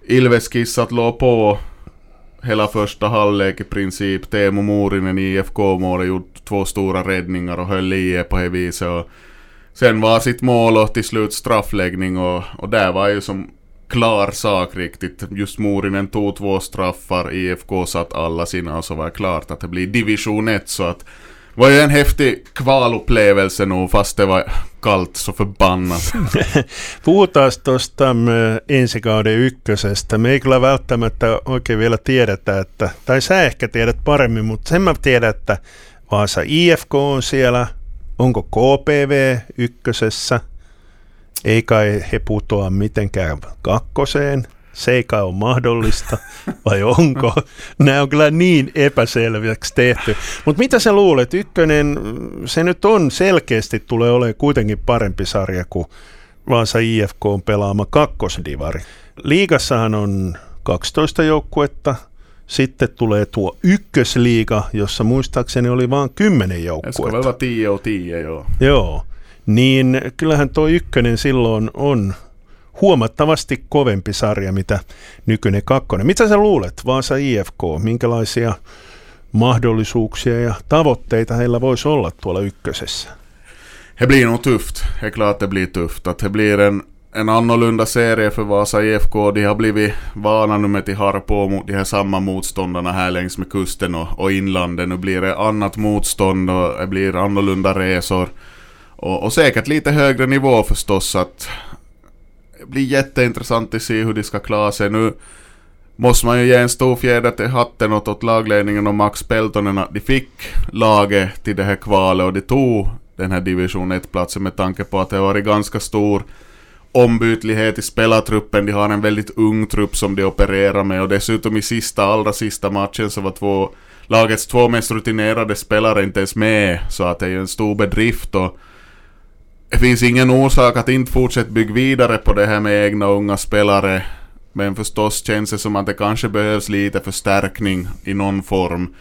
Ilves 0.07 0.47
Kissat 0.47 0.91
låg 0.91 1.19
på 1.19 1.59
hela 2.45 2.67
första 2.67 3.07
halvlek 3.07 3.59
i 3.59 3.63
princip. 3.63 4.29
Teemu 4.29 4.61
Muurinen 4.61 5.17
i 5.17 5.21
IFK-målet 5.21 6.07
gjort 6.07 6.45
två 6.45 6.65
stora 6.65 7.03
räddningar 7.03 7.57
och 7.57 7.67
höll 7.67 7.93
i 7.93 8.23
på 8.29 8.37
det 8.37 8.49
viset. 8.49 8.87
Och 8.87 9.09
sen 9.73 10.01
var 10.01 10.19
sitt 10.19 10.41
mål 10.41 10.77
och 10.77 10.93
till 10.93 11.03
slut 11.03 11.33
straffläggning 11.33 12.17
och, 12.17 12.43
och 12.57 12.69
där 12.69 12.91
var 12.91 13.07
ju 13.07 13.21
som 13.21 13.51
klar 13.87 14.31
sak 14.31 14.75
riktigt. 14.75 15.23
Just 15.31 15.59
Muurinen 15.59 16.07
tog 16.07 16.35
två 16.35 16.59
straffar, 16.59 17.33
IFK 17.33 17.85
satt 17.85 18.13
alla 18.13 18.45
sina 18.45 18.77
och 18.77 18.85
så 18.85 18.95
var 18.95 19.05
det 19.05 19.11
klart 19.11 19.51
att 19.51 19.59
det 19.59 19.67
blir 19.67 19.87
division 19.87 20.47
1 20.47 20.69
så 20.69 20.83
att 20.83 21.05
var 21.57 21.69
ju 21.69 21.79
en 21.79 21.89
häftig 21.89 22.53
kvalupplevelse 22.53 23.65
nog 23.65 23.91
fast 23.91 24.17
det 24.17 24.25
var 24.25 24.51
kallt 24.79 25.17
så 25.17 25.33
förbannat. 25.33 26.13
Puhutaan 27.05 27.51
tuosta 27.63 28.15
ensi 28.69 29.01
kauden 29.01 29.33
ykkösestä. 29.33 30.17
Me 30.17 30.31
ei 30.31 30.39
kyllä 30.39 30.61
välttämättä 30.61 31.39
oikein 31.45 31.79
vielä 31.79 31.97
tiedetä, 31.97 32.59
että, 32.59 32.89
tai 33.05 33.21
sä 33.21 33.41
ehkä 33.41 33.67
tiedät 33.67 33.97
paremmin, 34.03 34.45
mutta 34.45 34.69
sen 34.69 34.81
mä 34.81 34.93
tiedän, 35.01 35.29
että 35.29 35.57
Vaasa 36.11 36.41
IFK 36.45 36.93
on 36.93 37.23
siellä, 37.23 37.67
onko 38.19 38.43
KPV 38.43 39.37
ykkösessä, 39.57 40.39
ei 41.45 41.63
kai 41.63 42.03
he 42.11 42.19
putoa 42.19 42.69
mitenkään 42.69 43.37
kakkoseen 43.61 44.47
se 44.75 44.91
ei 44.91 45.03
kai 45.03 45.21
ole 45.21 45.35
mahdollista, 45.35 46.17
vai 46.65 46.83
onko? 46.83 47.33
Nämä 47.79 48.01
on 48.01 48.09
kyllä 48.09 48.31
niin 48.31 48.71
epäselväksi 48.75 49.73
tehty. 49.75 50.15
Mutta 50.45 50.59
mitä 50.59 50.79
sä 50.79 50.93
luulet, 50.93 51.33
ykkönen, 51.33 51.99
se 52.45 52.63
nyt 52.63 52.85
on 52.85 53.11
selkeästi 53.11 53.79
tulee 53.79 54.11
olemaan 54.11 54.35
kuitenkin 54.35 54.79
parempi 54.85 55.25
sarja 55.25 55.65
kuin 55.69 55.87
Vaasa 56.49 56.79
IFK 56.79 57.25
on 57.25 57.41
pelaama 57.41 57.85
kakkosdivari. 57.89 58.81
Liigassahan 59.23 59.95
on 59.95 60.37
12 60.63 61.23
joukkuetta, 61.23 61.95
sitten 62.47 62.89
tulee 62.89 63.25
tuo 63.25 63.57
ykkösliiga, 63.63 64.63
jossa 64.73 65.03
muistaakseni 65.03 65.69
oli 65.69 65.89
vain 65.89 66.09
10 66.15 66.63
joukkuetta. 66.63 67.01
joo. 68.19 68.45
Joo, 68.59 69.03
niin 69.45 70.01
kyllähän 70.17 70.49
tuo 70.49 70.67
ykkönen 70.67 71.17
silloin 71.17 71.71
on 71.73 72.13
huomattavasti 72.81 73.63
kovempi 73.69 74.13
sarja, 74.13 74.51
mitä 74.51 74.79
nykyinen 75.25 75.61
kakkonen. 75.65 76.07
Mitä 76.07 76.27
sä 76.27 76.37
luulet, 76.37 76.81
Vaasa 76.85 77.15
IFK, 77.15 77.63
minkälaisia 77.83 78.53
mahdollisuuksia 79.31 80.41
ja 80.41 80.53
tavoitteita 80.69 81.33
heillä 81.35 81.61
voisi 81.61 81.87
olla 81.87 82.11
tuolla 82.11 82.39
ykkösessä? 82.39 83.09
Det 83.99 84.07
blir 84.07 84.25
nog 84.25 84.41
tufft. 84.41 84.75
Det 85.01 85.07
är 85.07 85.11
klart 85.11 85.39
det 85.39 85.47
blir 85.47 85.67
tufft. 85.67 86.07
Att 86.07 86.17
det 86.17 86.29
blir 86.29 86.59
en, 86.59 86.83
en 87.15 87.29
annorlunda 87.29 87.85
serie 87.85 88.31
för 88.31 88.43
Vasa 88.43 88.83
IFK. 88.83 89.31
De 89.31 89.43
har 89.43 89.55
blivit 89.55 89.93
vana 90.15 90.57
nu 90.57 90.67
med 90.67 90.89
att 90.89 90.97
har 90.97 91.19
på 91.19 91.49
mot 91.49 91.67
de 91.67 91.73
här 91.73 91.83
samma 91.83 92.19
motståndarna 92.19 92.91
här 92.91 93.11
längs 93.11 93.37
med 93.37 93.49
kusten 93.49 93.95
och, 93.95 94.19
och 94.19 94.31
inlandet. 94.31 94.89
Nu 94.89 94.97
blir 94.97 95.21
det 95.21 95.37
annat 95.37 95.77
motstånd 95.77 96.49
och 96.49 96.79
det 96.79 96.87
blir 96.87 97.15
annorlunda 97.15 97.73
resor. 97.73 98.29
Och, 98.95 99.23
och 99.23 99.33
säkert 99.33 99.67
lite 99.67 99.91
högre 99.91 100.25
nivå 100.25 100.63
förstås. 100.63 101.15
Att 101.15 101.49
blir 102.67 102.83
jätteintressant 102.83 103.73
att 103.73 103.81
se 103.81 104.03
hur 104.03 104.13
de 104.13 104.23
ska 104.23 104.39
klara 104.39 104.71
sig. 104.71 104.89
Nu 104.89 105.13
måste 105.95 106.25
man 106.25 106.39
ju 106.39 106.47
ge 106.47 106.55
en 106.55 106.69
stor 106.69 106.95
fjäder 106.95 107.31
till 107.31 107.47
hatten 107.47 107.93
åt, 107.93 108.07
åt 108.07 108.23
lagledningen 108.23 108.87
och 108.87 108.95
Max 108.95 109.23
Peltonen 109.23 109.77
att 109.77 109.93
de 109.93 109.99
fick 109.99 110.29
laget 110.71 111.43
till 111.43 111.55
det 111.55 111.63
här 111.63 111.75
kvalet 111.75 112.25
och 112.25 112.33
de 112.33 112.41
tog 112.41 112.89
den 113.15 113.31
här 113.31 113.41
division 113.41 113.93
1-platsen 113.93 114.43
med 114.43 114.55
tanke 114.55 114.83
på 114.83 114.99
att 114.99 115.09
det 115.09 115.15
har 115.15 115.23
varit 115.23 115.45
ganska 115.45 115.79
stor 115.79 116.23
ombytlighet 116.91 117.77
i 117.79 117.81
spelartruppen. 117.81 118.65
De 118.65 118.71
har 118.71 118.89
en 118.89 119.01
väldigt 119.01 119.37
ung 119.37 119.67
trupp 119.67 119.95
som 119.95 120.15
de 120.15 120.23
opererar 120.23 120.83
med 120.83 121.01
och 121.01 121.09
dessutom 121.09 121.57
i 121.57 121.61
sista, 121.61 122.05
allra 122.05 122.33
sista 122.33 122.71
matchen 122.71 123.11
så 123.11 123.21
var 123.21 123.31
två 123.31 123.69
lagets 124.07 124.47
två 124.47 124.69
mest 124.69 124.91
rutinerade 124.91 125.55
spelare 125.55 126.03
inte 126.03 126.19
ens 126.19 126.35
med 126.35 126.79
så 126.89 127.03
att 127.03 127.19
det 127.19 127.25
är 127.25 127.29
ju 127.29 127.39
en 127.39 127.47
stor 127.47 127.75
bedrift 127.75 128.35
och 128.35 128.57
det 129.69 129.77
finns 129.77 130.03
ingen 130.03 130.29
orsak 130.29 130.77
att 130.77 130.89
inte 130.89 131.11
fortsätta 131.11 131.51
bygga 131.51 131.73
vidare 131.73 132.17
på 132.17 132.33
det 132.33 132.45
här 132.45 132.59
med 132.59 132.85
egna 132.85 133.05
unga 133.05 133.37
spelare. 133.37 134.03
Men 134.53 134.75
förstås 134.75 135.25
känns 135.25 135.51
det 135.51 135.57
som 135.57 135.75
att 135.75 135.85
det 135.85 135.93
kanske 135.93 136.29
behövs 136.29 136.69
lite 136.69 136.99
förstärkning 136.99 137.87
i 138.03 138.13
någon 138.13 138.43
form. 138.43 138.93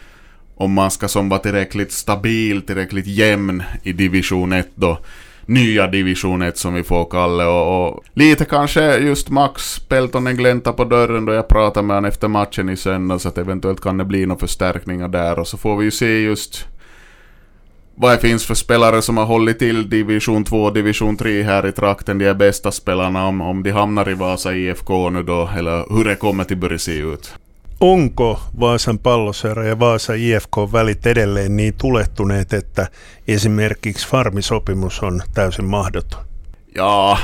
Om 0.55 0.73
man 0.73 0.91
ska 0.91 1.07
som 1.07 1.29
vara 1.29 1.39
tillräckligt 1.39 1.91
stabil, 1.91 2.61
tillräckligt 2.61 3.07
jämn 3.07 3.63
i 3.83 3.93
division 3.93 4.53
1 4.53 4.67
då. 4.75 4.99
Nya 5.45 5.87
division 5.87 6.41
1 6.41 6.57
som 6.57 6.73
vi 6.73 6.83
får 6.83 7.05
kalla 7.05 7.49
och, 7.49 7.87
och 7.87 8.03
lite 8.13 8.45
kanske 8.45 8.97
just 8.97 9.29
Max 9.29 9.79
Peltonen 9.79 10.37
glänta 10.37 10.73
på 10.73 10.83
dörren 10.83 11.25
då 11.25 11.33
jag 11.33 11.47
pratade 11.47 11.87
med 11.87 11.95
honom 11.95 12.09
efter 12.09 12.27
matchen 12.27 12.69
i 12.69 12.77
söndags 12.77 13.25
att 13.25 13.37
eventuellt 13.37 13.81
kan 13.81 13.97
det 13.97 14.05
bli 14.05 14.25
några 14.25 14.39
förstärkningar 14.39 15.07
där 15.07 15.39
och 15.39 15.47
så 15.47 15.57
får 15.57 15.77
vi 15.77 15.85
ju 15.85 15.91
se 15.91 16.19
just 16.19 16.67
vad 17.95 18.11
det 18.11 18.17
finns 18.17 18.45
för 18.45 18.55
spelare 18.55 19.01
som 19.01 19.17
har 19.17 19.25
hållit 19.25 19.59
till 19.59 19.89
division 19.89 20.43
2, 20.43 20.69
division 20.69 21.17
3 21.17 21.43
här 21.43 21.67
i 21.67 21.71
trakten, 21.71 22.17
de 22.17 22.25
är 22.25 22.33
bästa 22.33 22.71
spelarna 22.71 23.27
om, 23.27 23.41
om 23.41 23.63
de 23.63 23.71
hamnar 23.71 24.09
i 24.09 24.13
Vasa 24.13 24.53
IFK 24.53 25.09
nu 25.09 25.23
då, 25.23 25.49
eller 25.57 25.95
hur 25.95 26.03
det 26.05 26.15
kommer 26.15 26.43
till 26.43 26.57
börja 26.57 26.79
se 26.79 26.97
ut. 26.97 27.33
Onko 27.79 28.37
Vaasan 28.59 28.97
palloseura 28.97 29.65
ja 29.65 29.75
Vaasa 29.75 30.15
IFK 30.15 30.73
välit 30.73 31.05
edelleen 31.05 31.57
niin 31.57 31.73
tulehtuneet, 31.73 32.53
että 32.53 32.87
esimerkiksi 33.27 34.07
farmisopimus 34.07 35.03
on 35.03 35.21
täysin 35.33 35.65
mahdoton? 35.65 36.21
Ja, 36.75 37.17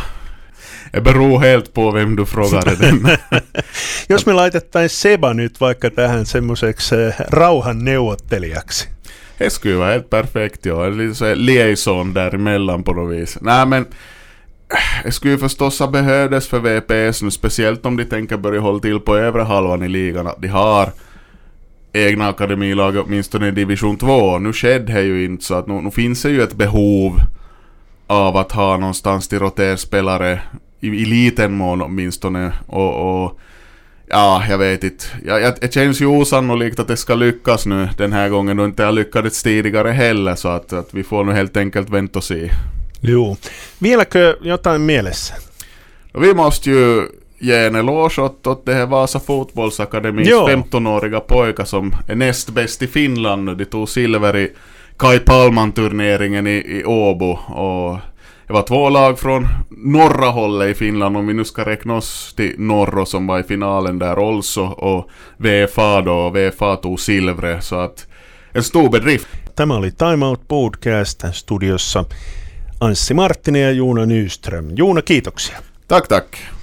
det 0.93 1.01
beror 1.01 1.39
helt 1.39 1.73
på 1.73 1.91
vem 1.91 2.15
du 2.15 2.25
frågar 2.25 2.79
den. 2.79 3.17
Jos 4.09 4.25
me 4.25 4.33
laitettaisiin 4.33 4.99
Seba 4.99 5.33
nyt 5.33 5.61
vaikka 5.61 5.89
tähän 5.89 6.25
semmoiseksi 6.25 6.95
eh, 6.95 7.15
rauhan 7.29 7.85
neuvottelijaksi. 7.85 8.89
Det 9.41 9.49
skulle 9.49 9.73
ju 9.73 9.79
vara 9.79 9.91
helt 9.91 10.09
perfekt 10.09 10.65
ja. 10.65 10.89
Lite 10.89 11.15
så 11.15 11.35
liaison 11.35 12.13
däremellan 12.13 12.83
på 12.83 12.93
något 12.93 13.13
vis. 13.13 13.37
Nej 13.41 13.65
men 13.65 13.81
äh, 13.81 15.03
det 15.03 15.11
skulle 15.11 15.33
ju 15.33 15.39
förstås 15.39 15.79
ha 15.79 15.87
behövdes 15.87 16.47
för 16.47 16.59
VPS 16.59 17.21
nu, 17.21 17.31
speciellt 17.31 17.85
om 17.85 17.97
de 17.97 18.05
tänker 18.05 18.37
börja 18.37 18.59
hålla 18.59 18.79
till 18.79 18.99
på 18.99 19.17
övre 19.17 19.41
halvan 19.41 19.83
i 19.83 19.87
ligan, 19.87 20.27
att 20.27 20.41
de 20.41 20.47
har 20.47 20.89
egna 21.93 22.27
akademilag 22.27 22.97
åtminstone 22.97 23.47
i 23.47 23.51
division 23.51 23.97
2. 23.97 24.39
Nu 24.39 24.53
skedde 24.53 24.93
det 24.93 25.01
ju 25.01 25.25
inte 25.25 25.43
så 25.43 25.55
att 25.55 25.67
nu, 25.67 25.73
nu 25.73 25.91
finns 25.91 26.21
det 26.21 26.29
ju 26.29 26.41
ett 26.41 26.55
behov 26.55 27.19
av 28.07 28.37
att 28.37 28.51
ha 28.51 28.77
någonstans 28.77 29.27
till 29.27 29.39
roterspelare 29.39 30.41
i, 30.79 30.87
i 30.87 31.05
liten 31.05 31.53
mån 31.53 31.81
åtminstone 31.81 32.51
och, 32.67 33.23
och 33.23 33.39
Ja, 34.11 34.43
jag 34.49 34.57
vet 34.57 34.83
inte. 34.83 35.05
Ja, 35.25 35.39
jag, 35.39 35.53
det 35.61 35.73
känns 35.73 36.01
ju 36.01 36.05
osannolikt 36.05 36.79
att 36.79 36.87
det 36.87 36.97
ska 36.97 37.15
lyckas 37.15 37.65
nu 37.65 37.89
den 37.97 38.13
här 38.13 38.29
gången 38.29 38.59
och 38.59 38.65
inte 38.65 38.83
har 38.83 38.91
lyckats 38.91 39.43
tidigare 39.43 39.89
heller 39.89 40.35
så 40.35 40.47
att, 40.47 40.73
att 40.73 40.93
vi 40.93 41.03
får 41.03 41.23
nu 41.23 41.33
helt 41.33 41.57
enkelt 41.57 41.89
vänta 41.89 42.19
och 42.19 42.23
se. 42.23 42.49
Jo. 43.01 43.37
Vieläkö 43.79 44.35
jotain 44.41 44.85
mielessä? 44.85 45.33
Vi 46.13 46.33
måste 46.33 46.69
ju 46.69 47.07
ge 47.39 47.65
en 47.65 47.75
eloge 47.75 48.21
åt, 48.21 48.47
åt 48.47 48.65
det 48.65 48.73
här 48.73 48.85
Vasa 48.85 49.19
fotbollsakademins 49.19 50.29
Jo. 50.29 50.47
15-åriga 50.47 51.19
pojkar 51.19 51.65
som 51.65 51.95
är 52.07 52.15
näst 52.15 52.49
bäst 52.49 52.81
i 52.81 52.87
Finland 52.87 53.43
nu. 53.43 53.55
De 53.55 53.65
tog 53.65 53.89
silver 53.89 54.37
i 54.37 54.51
Kai 54.97 55.19
Palman-turneringen 55.19 56.47
i, 56.47 56.51
i 56.51 56.83
Åbo 56.85 57.31
och 57.31 57.99
det 58.51 58.55
var 58.55 58.63
två 58.63 58.89
lag 58.89 59.19
från 59.19 59.47
norra 59.69 60.29
hållet 60.29 60.69
i 60.69 60.73
Finland 60.73 61.17
om 61.17 61.27
vi 61.27 61.33
nu 61.33 61.45
ska 61.45 61.65
räkna 61.65 61.95
oss 61.95 62.33
till 62.37 62.55
Norro 62.57 63.05
som 63.05 63.27
var 63.27 63.39
i 63.39 63.43
finalen 63.43 63.99
där 63.99 64.29
also 64.29 64.61
och 64.61 65.09
VFA 65.37 66.01
då, 66.01 66.13
och 66.13 66.35
VFA 66.35 66.75
tog 66.75 66.99
silvret 66.99 67.63
så 67.63 67.75
att 67.75 68.07
en 68.51 68.63
stor 68.63 68.89
bedrift. 68.89 69.27
Tämä 69.55 69.75
oli 69.75 69.91
Time 69.91 70.25
Out 70.25 70.47
Podcast 70.47 71.23
studiossa 71.33 72.05
Anssi 72.79 73.13
Marttinen 73.13 73.61
ja 73.61 73.71
Juuna 73.71 74.05
Nyström. 74.05 74.75
Juuna, 74.75 75.01
kiitoksia. 75.01 75.57
Tack 75.87 76.07
tack! 76.07 76.60